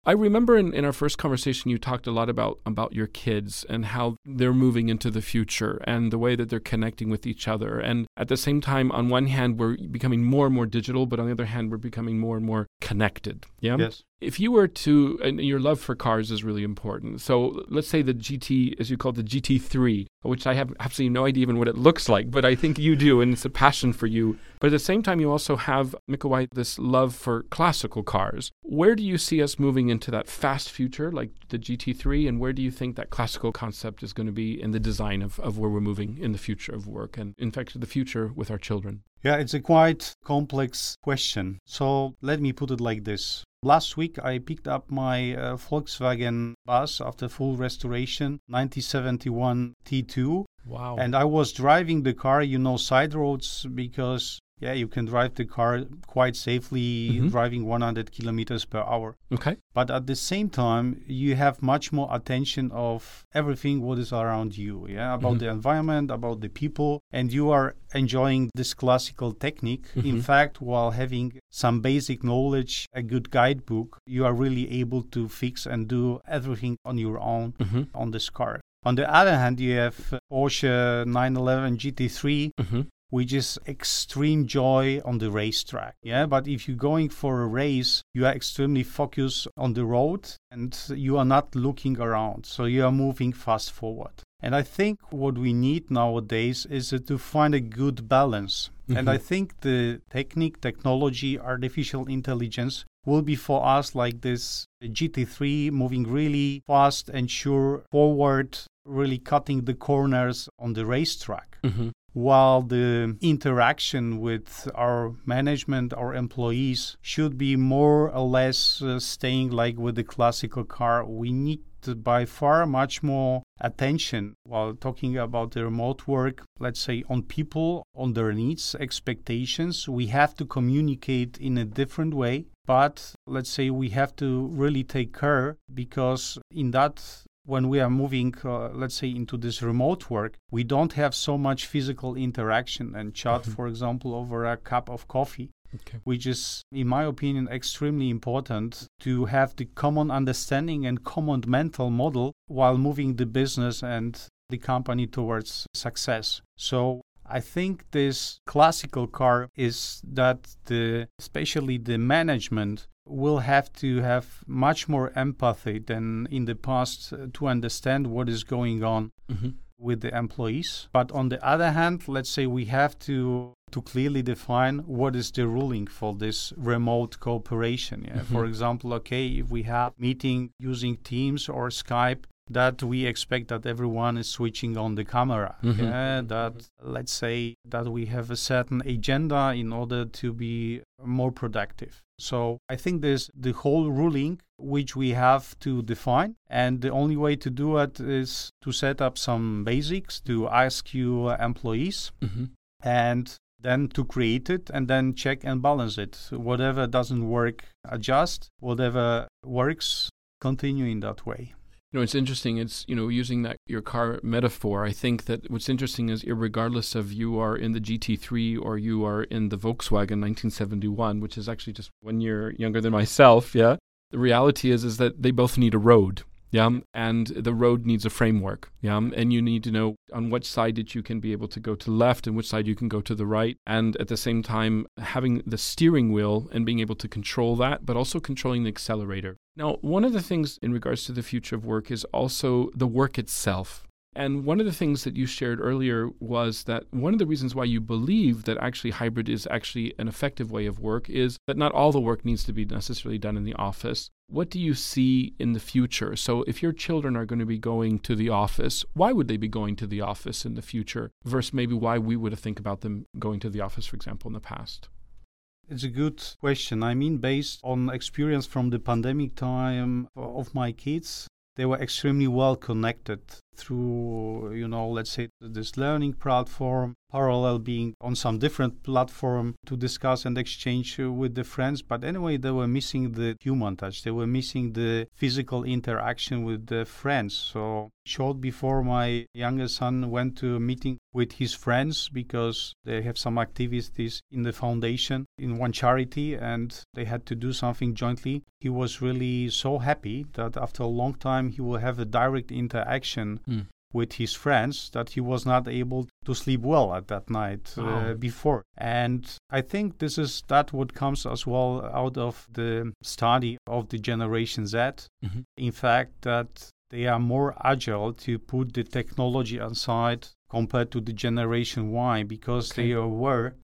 I 0.06 0.12
remember 0.12 0.56
in, 0.56 0.72
in 0.72 0.84
our 0.84 0.92
first 0.92 1.18
conversation, 1.18 1.68
you 1.68 1.78
talked 1.78 2.06
a 2.06 2.12
lot 2.12 2.28
about, 2.28 2.60
about 2.64 2.92
your 2.92 3.08
kids 3.08 3.66
and 3.68 3.86
how 3.86 4.16
they're 4.24 4.54
moving 4.54 4.88
into 4.88 5.10
the 5.10 5.20
future 5.20 5.82
and 5.84 6.12
the 6.12 6.18
way 6.18 6.36
that 6.36 6.48
they're 6.48 6.60
connecting 6.60 7.10
with 7.10 7.26
each 7.26 7.48
other. 7.48 7.80
And 7.80 8.06
at 8.16 8.28
the 8.28 8.36
same 8.36 8.60
time, 8.60 8.92
on 8.92 9.08
one 9.08 9.26
hand, 9.26 9.58
we're 9.58 9.76
becoming 9.76 10.22
more 10.22 10.46
and 10.46 10.54
more 10.54 10.66
digital, 10.66 11.06
but 11.06 11.18
on 11.18 11.26
the 11.26 11.32
other 11.32 11.46
hand, 11.46 11.72
we're 11.72 11.78
becoming 11.78 12.20
more 12.20 12.36
and 12.36 12.46
more 12.46 12.68
connected. 12.80 13.46
Yeah. 13.58 13.78
Yes. 13.78 14.04
If 14.20 14.40
you 14.40 14.50
were 14.50 14.66
to, 14.66 15.20
and 15.22 15.40
your 15.40 15.60
love 15.60 15.78
for 15.78 15.94
cars 15.94 16.30
is 16.30 16.42
really 16.42 16.62
important. 16.62 17.20
So 17.20 17.64
let's 17.68 17.88
say 17.88 18.00
the 18.00 18.14
GT, 18.14 18.80
as 18.80 18.90
you 18.90 18.96
call 18.96 19.12
it, 19.12 19.16
the 19.16 19.22
GT3, 19.22 20.06
which 20.22 20.46
I 20.46 20.54
have 20.54 20.72
absolutely 20.80 21.12
no 21.12 21.26
idea 21.26 21.42
even 21.42 21.58
what 21.58 21.68
it 21.68 21.76
looks 21.76 22.08
like, 22.08 22.30
but 22.30 22.44
I 22.44 22.54
think 22.54 22.78
you 22.78 22.96
do, 22.96 23.20
and 23.20 23.34
it's 23.34 23.44
a 23.44 23.50
passion 23.50 23.92
for 23.92 24.06
you. 24.06 24.38
But 24.58 24.68
at 24.68 24.70
the 24.70 24.78
same 24.78 25.02
time, 25.02 25.20
you 25.20 25.30
also 25.30 25.56
have, 25.56 25.94
Mikołaj, 26.10 26.48
this 26.54 26.78
love 26.78 27.14
for 27.14 27.42
classical 27.44 28.02
cars. 28.02 28.50
Where 28.62 28.94
do 28.94 29.02
you 29.02 29.18
see 29.18 29.42
us 29.42 29.58
moving 29.58 29.90
into 29.90 30.10
that 30.12 30.28
fast 30.28 30.70
future, 30.70 31.12
like 31.12 31.30
the 31.50 31.58
GT3, 31.58 32.26
and 32.26 32.40
where 32.40 32.54
do 32.54 32.62
you 32.62 32.70
think 32.70 32.96
that 32.96 33.10
classical 33.10 33.52
concept 33.52 34.02
is 34.02 34.14
going 34.14 34.28
to 34.28 34.32
be 34.32 34.60
in 34.60 34.70
the 34.70 34.80
design 34.80 35.20
of, 35.20 35.38
of 35.40 35.58
where 35.58 35.68
we're 35.68 35.80
moving 35.80 36.16
in 36.18 36.32
the 36.32 36.38
future 36.38 36.74
of 36.74 36.88
work, 36.88 37.18
and 37.18 37.34
in 37.36 37.50
fact, 37.50 37.78
the 37.78 37.86
future 37.86 38.32
with 38.34 38.50
our 38.50 38.58
children? 38.58 39.02
Yeah, 39.22 39.36
it's 39.36 39.54
a 39.54 39.60
quite 39.60 40.14
complex 40.24 40.96
question. 41.02 41.58
So 41.66 42.14
let 42.22 42.40
me 42.40 42.52
put 42.52 42.70
it 42.70 42.80
like 42.80 43.04
this. 43.04 43.44
Last 43.66 43.96
week, 43.96 44.16
I 44.22 44.38
picked 44.38 44.68
up 44.68 44.92
my 44.92 45.34
uh, 45.34 45.56
Volkswagen 45.56 46.54
bus 46.66 47.00
after 47.00 47.28
full 47.28 47.56
restoration, 47.56 48.38
1971 48.46 49.74
T2. 49.84 50.44
Wow. 50.64 50.94
And 51.00 51.16
I 51.16 51.24
was 51.24 51.50
driving 51.50 52.04
the 52.04 52.14
car, 52.14 52.44
you 52.44 52.60
know, 52.60 52.76
side 52.76 53.12
roads 53.12 53.66
because 53.74 54.38
yeah, 54.58 54.72
you 54.72 54.88
can 54.88 55.04
drive 55.04 55.34
the 55.34 55.44
car 55.44 55.82
quite 56.06 56.34
safely, 56.34 57.10
mm-hmm. 57.12 57.28
driving 57.28 57.66
100 57.66 58.10
kilometers 58.10 58.64
per 58.64 58.78
hour. 58.78 59.16
Okay. 59.30 59.56
But 59.74 59.90
at 59.90 60.06
the 60.06 60.16
same 60.16 60.48
time, 60.48 61.02
you 61.06 61.34
have 61.34 61.62
much 61.62 61.92
more 61.92 62.08
attention 62.10 62.70
of 62.72 63.24
everything 63.34 63.82
what 63.82 63.98
is 63.98 64.12
around 64.12 64.56
you. 64.56 64.86
Yeah, 64.88 65.14
about 65.14 65.34
mm-hmm. 65.34 65.38
the 65.40 65.50
environment, 65.50 66.10
about 66.10 66.40
the 66.40 66.48
people, 66.48 67.02
and 67.12 67.30
you 67.30 67.50
are 67.50 67.76
enjoying 67.94 68.50
this 68.54 68.72
classical 68.72 69.32
technique. 69.32 69.86
Mm-hmm. 69.94 70.08
In 70.08 70.22
fact, 70.22 70.62
while 70.62 70.92
having 70.92 71.38
some 71.50 71.80
basic 71.80 72.24
knowledge, 72.24 72.86
a 72.94 73.02
good 73.02 73.30
guidebook, 73.30 73.98
you 74.06 74.24
are 74.24 74.32
really 74.32 74.80
able 74.80 75.02
to 75.02 75.28
fix 75.28 75.66
and 75.66 75.86
do 75.86 76.20
everything 76.26 76.78
on 76.84 76.96
your 76.96 77.20
own 77.20 77.52
mm-hmm. 77.52 77.82
on 77.94 78.10
this 78.10 78.30
car. 78.30 78.60
On 78.84 78.94
the 78.94 79.12
other 79.12 79.36
hand, 79.36 79.58
you 79.58 79.74
have 79.76 80.14
Porsche 80.30 81.04
911 81.04 81.76
GT3, 81.76 82.50
mm-hmm 82.58 82.80
which 83.10 83.32
is 83.32 83.58
extreme 83.66 84.46
joy 84.46 85.00
on 85.04 85.18
the 85.18 85.30
racetrack. 85.30 85.94
Yeah, 86.02 86.26
but 86.26 86.48
if 86.48 86.66
you're 86.66 86.76
going 86.76 87.08
for 87.08 87.42
a 87.42 87.46
race, 87.46 88.02
you 88.14 88.26
are 88.26 88.32
extremely 88.32 88.82
focused 88.82 89.48
on 89.56 89.74
the 89.74 89.84
road 89.84 90.28
and 90.50 90.76
you 90.90 91.16
are 91.18 91.24
not 91.24 91.54
looking 91.54 92.00
around. 92.00 92.46
So 92.46 92.64
you 92.64 92.84
are 92.84 92.92
moving 92.92 93.32
fast 93.32 93.72
forward. 93.72 94.22
And 94.40 94.54
I 94.54 94.62
think 94.62 95.00
what 95.10 95.38
we 95.38 95.52
need 95.52 95.90
nowadays 95.90 96.66
is 96.66 96.90
to 96.90 97.18
find 97.18 97.54
a 97.54 97.60
good 97.60 98.08
balance. 98.08 98.70
Mm-hmm. 98.88 98.98
And 98.98 99.10
I 99.10 99.18
think 99.18 99.60
the 99.60 100.00
technique, 100.10 100.60
technology, 100.60 101.38
artificial 101.38 102.06
intelligence 102.06 102.84
will 103.04 103.22
be 103.22 103.36
for 103.36 103.64
us 103.64 103.94
like 103.94 104.20
this 104.20 104.66
GT3 104.82 105.70
moving 105.70 106.02
really 106.02 106.62
fast 106.66 107.08
and 107.08 107.30
sure 107.30 107.84
forward, 107.90 108.58
really 108.84 109.18
cutting 109.18 109.64
the 109.64 109.74
corners 109.74 110.48
on 110.58 110.74
the 110.74 110.84
racetrack. 110.84 111.58
Mm-hmm 111.62 111.90
while 112.16 112.62
the 112.62 113.14
interaction 113.20 114.18
with 114.18 114.70
our 114.74 115.12
management, 115.26 115.92
our 115.92 116.14
employees, 116.14 116.96
should 117.02 117.36
be 117.36 117.56
more 117.56 118.10
or 118.10 118.26
less 118.26 118.80
uh, 118.80 118.98
staying 118.98 119.50
like 119.50 119.76
with 119.76 119.96
the 119.96 120.02
classical 120.02 120.64
car. 120.64 121.04
We 121.04 121.30
need 121.30 121.60
by 122.02 122.24
far 122.24 122.66
much 122.66 123.02
more 123.02 123.42
attention 123.60 124.34
while 124.44 124.74
talking 124.74 125.18
about 125.18 125.50
the 125.50 125.62
remote 125.62 126.08
work, 126.08 126.42
let's 126.58 126.80
say 126.80 127.04
on 127.10 127.22
people, 127.22 127.84
on 127.94 128.14
their 128.14 128.32
needs, 128.32 128.74
expectations. 128.74 129.86
We 129.86 130.06
have 130.06 130.34
to 130.36 130.46
communicate 130.46 131.36
in 131.36 131.58
a 131.58 131.66
different 131.66 132.14
way 132.14 132.46
but 132.66 133.14
let's 133.28 133.48
say 133.48 133.70
we 133.70 133.90
have 133.90 134.14
to 134.16 134.48
really 134.48 134.82
take 134.82 135.16
care 135.16 135.56
because 135.72 136.36
in 136.50 136.72
that 136.72 137.00
when 137.46 137.68
we 137.68 137.80
are 137.80 137.90
moving, 137.90 138.34
uh, 138.44 138.68
let's 138.68 138.96
say, 138.96 139.08
into 139.08 139.36
this 139.36 139.62
remote 139.62 140.10
work, 140.10 140.36
we 140.50 140.64
don't 140.64 140.92
have 140.94 141.14
so 141.14 141.38
much 141.38 141.66
physical 141.66 142.14
interaction 142.16 142.94
and 142.94 143.14
chat, 143.14 143.42
mm-hmm. 143.42 143.52
for 143.52 143.68
example, 143.68 144.14
over 144.14 144.44
a 144.44 144.56
cup 144.56 144.90
of 144.90 145.08
coffee. 145.08 145.50
Okay. 145.74 145.98
Which 146.04 146.26
is, 146.26 146.62
in 146.72 146.86
my 146.86 147.04
opinion, 147.04 147.48
extremely 147.48 148.08
important 148.08 148.86
to 149.00 149.26
have 149.26 149.56
the 149.56 149.64
common 149.64 150.10
understanding 150.10 150.86
and 150.86 151.02
common 151.04 151.42
mental 151.46 151.90
model 151.90 152.32
while 152.46 152.78
moving 152.78 153.16
the 153.16 153.26
business 153.26 153.82
and 153.82 154.18
the 154.48 154.58
company 154.58 155.06
towards 155.06 155.66
success. 155.74 156.40
So 156.56 157.02
I 157.28 157.40
think 157.40 157.84
this 157.90 158.38
classical 158.46 159.06
car 159.06 159.48
is 159.56 160.00
that 160.04 160.56
the 160.66 161.08
especially 161.18 161.78
the 161.78 161.98
management 161.98 162.86
will 163.06 163.38
have 163.38 163.72
to 163.72 164.00
have 164.00 164.42
much 164.46 164.88
more 164.88 165.12
empathy 165.16 165.78
than 165.78 166.26
in 166.30 166.44
the 166.44 166.54
past 166.54 167.12
to 167.32 167.46
understand 167.46 168.08
what 168.08 168.28
is 168.28 168.44
going 168.44 168.82
on 168.82 169.10
mm-hmm. 169.30 169.50
with 169.78 170.00
the 170.00 170.16
employees. 170.16 170.88
But 170.92 171.12
on 171.12 171.28
the 171.28 171.44
other 171.44 171.72
hand, 171.72 172.08
let's 172.08 172.30
say 172.30 172.46
we 172.46 172.66
have 172.66 172.98
to 173.00 173.52
to 173.72 173.82
clearly 173.82 174.22
define 174.22 174.78
what 174.78 175.16
is 175.16 175.30
the 175.32 175.46
ruling 175.46 175.88
for 175.88 176.14
this 176.14 176.52
remote 176.56 177.18
cooperation. 177.18 178.04
Yeah? 178.04 178.18
Mm-hmm. 178.18 178.34
For 178.34 178.44
example, 178.44 178.94
okay, 178.94 179.26
if 179.26 179.50
we 179.50 179.64
have 179.64 179.92
meeting 179.98 180.50
using 180.60 180.96
Teams 180.98 181.48
or 181.48 181.68
Skype, 181.70 182.24
that 182.48 182.82
we 182.82 183.06
expect 183.06 183.48
that 183.48 183.66
everyone 183.66 184.16
is 184.16 184.28
switching 184.28 184.76
on 184.76 184.94
the 184.94 185.04
camera. 185.04 185.56
Mm-hmm. 185.62 185.82
Yeah, 185.82 186.22
that 186.26 186.68
let's 186.82 187.12
say 187.12 187.54
that 187.64 187.88
we 187.88 188.06
have 188.06 188.30
a 188.30 188.36
certain 188.36 188.82
agenda 188.86 189.52
in 189.54 189.72
order 189.72 190.04
to 190.04 190.32
be 190.32 190.82
more 191.02 191.32
productive. 191.32 192.02
So 192.18 192.58
I 192.68 192.76
think 192.76 193.02
there's 193.02 193.30
the 193.34 193.52
whole 193.52 193.90
ruling 193.90 194.40
which 194.58 194.96
we 194.96 195.10
have 195.10 195.58
to 195.60 195.82
define, 195.82 196.36
and 196.48 196.80
the 196.80 196.90
only 196.90 197.16
way 197.16 197.36
to 197.36 197.50
do 197.50 197.76
it 197.78 198.00
is 198.00 198.50
to 198.62 198.72
set 198.72 199.02
up 199.02 199.18
some 199.18 199.64
basics 199.64 200.20
to 200.20 200.48
ask 200.48 200.94
your 200.94 201.36
employees. 201.36 202.12
Mm-hmm. 202.22 202.44
And 202.82 203.34
then 203.58 203.88
to 203.88 204.04
create 204.04 204.48
it 204.48 204.70
and 204.72 204.86
then 204.86 205.14
check 205.14 205.42
and 205.42 205.60
balance 205.60 205.98
it. 205.98 206.28
Whatever 206.30 206.86
doesn't 206.86 207.26
work, 207.28 207.64
adjust. 207.88 208.48
Whatever 208.60 209.26
works, 209.44 210.08
continue 210.40 210.84
in 210.84 211.00
that 211.00 211.26
way. 211.26 211.54
You 211.92 212.00
know, 212.00 212.02
it's 212.02 212.14
interesting. 212.14 212.58
It's 212.58 212.84
you 212.88 212.96
know 212.96 213.08
using 213.08 213.42
that 213.42 213.56
your 213.66 213.82
car 213.82 214.20
metaphor. 214.22 214.84
I 214.84 214.92
think 214.92 215.24
that 215.26 215.50
what's 215.50 215.68
interesting 215.68 216.08
is, 216.08 216.24
regardless 216.24 216.94
of 216.94 217.12
you 217.12 217.38
are 217.38 217.56
in 217.56 217.72
the 217.72 217.80
GT3 217.80 218.60
or 218.60 218.76
you 218.76 219.04
are 219.04 219.22
in 219.24 219.50
the 219.50 219.58
Volkswagen 219.58 220.20
1971, 220.20 221.20
which 221.20 221.38
is 221.38 221.48
actually 221.48 221.72
just 221.74 221.90
one 222.00 222.20
year 222.20 222.54
younger 222.58 222.80
than 222.80 222.92
myself. 222.92 223.54
Yeah, 223.54 223.76
the 224.10 224.18
reality 224.18 224.70
is 224.70 224.84
is 224.84 224.96
that 224.98 225.22
they 225.22 225.30
both 225.30 225.58
need 225.58 225.74
a 225.74 225.78
road 225.78 226.22
yeah 226.50 226.70
and 226.94 227.26
the 227.28 227.52
road 227.54 227.86
needs 227.86 228.06
a 228.06 228.10
framework 228.10 228.70
yeah 228.80 228.96
and 228.96 229.32
you 229.32 229.42
need 229.42 229.64
to 229.64 229.70
know 229.70 229.96
on 230.12 230.30
which 230.30 230.46
side 230.46 230.76
that 230.76 230.94
you 230.94 231.02
can 231.02 231.18
be 231.20 231.32
able 231.32 231.48
to 231.48 231.60
go 231.60 231.74
to 231.74 231.90
left 231.90 232.26
and 232.26 232.36
which 232.36 232.48
side 232.48 232.66
you 232.66 232.74
can 232.74 232.88
go 232.88 233.00
to 233.00 233.14
the 233.14 233.26
right 233.26 233.56
and 233.66 233.96
at 233.96 234.08
the 234.08 234.16
same 234.16 234.42
time 234.42 234.86
having 234.98 235.42
the 235.46 235.58
steering 235.58 236.12
wheel 236.12 236.48
and 236.52 236.64
being 236.64 236.78
able 236.78 236.94
to 236.94 237.08
control 237.08 237.56
that 237.56 237.84
but 237.84 237.96
also 237.96 238.20
controlling 238.20 238.62
the 238.62 238.68
accelerator 238.68 239.36
now 239.56 239.78
one 239.80 240.04
of 240.04 240.12
the 240.12 240.22
things 240.22 240.58
in 240.62 240.72
regards 240.72 241.04
to 241.04 241.12
the 241.12 241.22
future 241.22 241.56
of 241.56 241.64
work 241.64 241.90
is 241.90 242.04
also 242.04 242.70
the 242.74 242.86
work 242.86 243.18
itself 243.18 243.86
and 244.16 244.46
one 244.46 244.60
of 244.60 244.66
the 244.66 244.72
things 244.72 245.04
that 245.04 245.14
you 245.14 245.26
shared 245.26 245.60
earlier 245.60 246.08
was 246.20 246.64
that 246.64 246.84
one 246.90 247.12
of 247.12 247.18
the 247.18 247.26
reasons 247.26 247.54
why 247.54 247.64
you 247.64 247.82
believe 247.82 248.44
that 248.44 248.56
actually 248.56 248.92
hybrid 248.92 249.28
is 249.28 249.46
actually 249.50 249.92
an 249.98 250.08
effective 250.08 250.50
way 250.50 250.64
of 250.64 250.80
work 250.80 251.10
is 251.10 251.36
that 251.46 251.58
not 251.58 251.72
all 251.72 251.92
the 251.92 252.00
work 252.00 252.24
needs 252.24 252.42
to 252.44 252.54
be 252.54 252.64
necessarily 252.64 253.18
done 253.18 253.36
in 253.36 253.44
the 253.44 253.52
office. 253.54 254.08
What 254.28 254.48
do 254.48 254.58
you 254.58 254.72
see 254.72 255.34
in 255.38 255.52
the 255.52 255.60
future? 255.60 256.16
So, 256.16 256.44
if 256.44 256.62
your 256.62 256.72
children 256.72 257.14
are 257.14 257.26
going 257.26 257.40
to 257.40 257.46
be 257.46 257.58
going 257.58 257.98
to 258.00 258.16
the 258.16 258.30
office, 258.30 258.86
why 258.94 259.12
would 259.12 259.28
they 259.28 259.36
be 259.36 259.48
going 259.48 259.76
to 259.76 259.86
the 259.86 260.00
office 260.00 260.46
in 260.46 260.54
the 260.54 260.62
future 260.62 261.10
versus 261.24 261.52
maybe 261.52 261.74
why 261.74 261.98
we 261.98 262.16
would 262.16 262.36
think 262.38 262.58
about 262.58 262.80
them 262.80 263.04
going 263.18 263.38
to 263.40 263.50
the 263.50 263.60
office, 263.60 263.84
for 263.84 263.96
example, 263.96 264.30
in 264.30 264.32
the 264.32 264.40
past? 264.40 264.88
It's 265.68 265.82
a 265.82 265.88
good 265.88 266.22
question. 266.40 266.84
I 266.84 266.94
mean, 266.94 267.18
based 267.18 267.58
on 267.64 267.90
experience 267.90 268.46
from 268.46 268.70
the 268.70 268.78
pandemic 268.78 269.34
time 269.34 270.08
of 270.14 270.54
my 270.54 270.70
kids, 270.70 271.26
they 271.56 271.66
were 271.66 271.78
extremely 271.78 272.28
well 272.28 272.54
connected 272.54 273.20
through, 273.56 274.52
you 274.54 274.68
know, 274.68 274.88
let's 274.88 275.10
say 275.10 275.28
this 275.40 275.76
learning 275.76 276.14
platform, 276.14 276.94
parallel 277.10 277.58
being 277.58 277.94
on 278.00 278.14
some 278.14 278.38
different 278.38 278.82
platform 278.82 279.54
to 279.64 279.76
discuss 279.76 280.24
and 280.24 280.36
exchange 280.36 280.98
uh, 281.00 281.10
with 281.10 281.34
the 281.34 281.44
friends. 281.44 281.82
But 281.82 282.04
anyway, 282.04 282.36
they 282.36 282.50
were 282.50 282.68
missing 282.68 283.12
the 283.12 283.36
human 283.40 283.76
touch. 283.76 284.02
They 284.02 284.10
were 284.10 284.26
missing 284.26 284.72
the 284.72 285.06
physical 285.14 285.64
interaction 285.64 286.44
with 286.44 286.66
the 286.66 286.84
friends. 286.84 287.34
So 287.34 287.90
short 288.04 288.40
before 288.40 288.82
my 288.82 289.26
younger 289.34 289.68
son 289.68 290.10
went 290.10 290.36
to 290.38 290.56
a 290.56 290.60
meeting 290.60 290.98
with 291.12 291.32
his 291.32 291.54
friends 291.54 292.08
because 292.08 292.74
they 292.84 293.02
have 293.02 293.18
some 293.18 293.38
activities 293.38 294.20
in 294.30 294.42
the 294.42 294.52
foundation 294.52 295.26
in 295.38 295.58
one 295.58 295.72
charity 295.72 296.34
and 296.34 296.82
they 296.94 297.04
had 297.04 297.24
to 297.26 297.34
do 297.34 297.52
something 297.52 297.94
jointly. 297.94 298.42
He 298.60 298.68
was 298.68 299.02
really 299.02 299.48
so 299.48 299.78
happy 299.78 300.26
that 300.34 300.56
after 300.56 300.82
a 300.82 300.86
long 300.86 301.14
time 301.14 301.50
he 301.50 301.60
will 301.60 301.78
have 301.78 301.98
a 301.98 302.04
direct 302.04 302.52
interaction 302.52 303.40
mm. 303.48 303.66
with 303.92 304.14
his 304.14 304.34
friends 304.34 304.90
that 304.90 305.10
he 305.10 305.20
was 305.20 305.46
not 305.46 305.68
able 305.68 306.06
to 306.24 306.34
sleep 306.34 306.60
well 306.60 306.94
at 306.94 307.08
that 307.08 307.30
night 307.30 307.74
uh, 307.78 307.82
oh. 307.82 308.14
before. 308.14 308.62
And 308.76 309.26
I 309.50 309.60
think 309.60 309.98
this 309.98 310.18
is 310.18 310.42
that 310.48 310.72
what 310.72 310.94
comes 310.94 311.26
as 311.26 311.46
well 311.46 311.84
out 311.92 312.16
of 312.16 312.46
the 312.52 312.92
study 313.02 313.58
of 313.66 313.88
the 313.88 313.98
Generation 313.98 314.66
Z. 314.66 314.78
Mm-hmm. 314.78 315.40
In 315.56 315.72
fact, 315.72 316.22
that 316.22 316.70
they 316.90 317.06
are 317.06 317.18
more 317.18 317.54
agile 317.64 318.12
to 318.12 318.38
put 318.38 318.74
the 318.74 318.84
technology 318.84 319.58
aside 319.58 320.28
compared 320.48 320.90
to 320.92 321.00
the 321.00 321.12
generation 321.12 321.90
Y 321.90 322.22
because 322.22 322.70
okay. 322.70 322.88
they 322.88 322.92
are 322.92 322.98
aware 323.00 323.56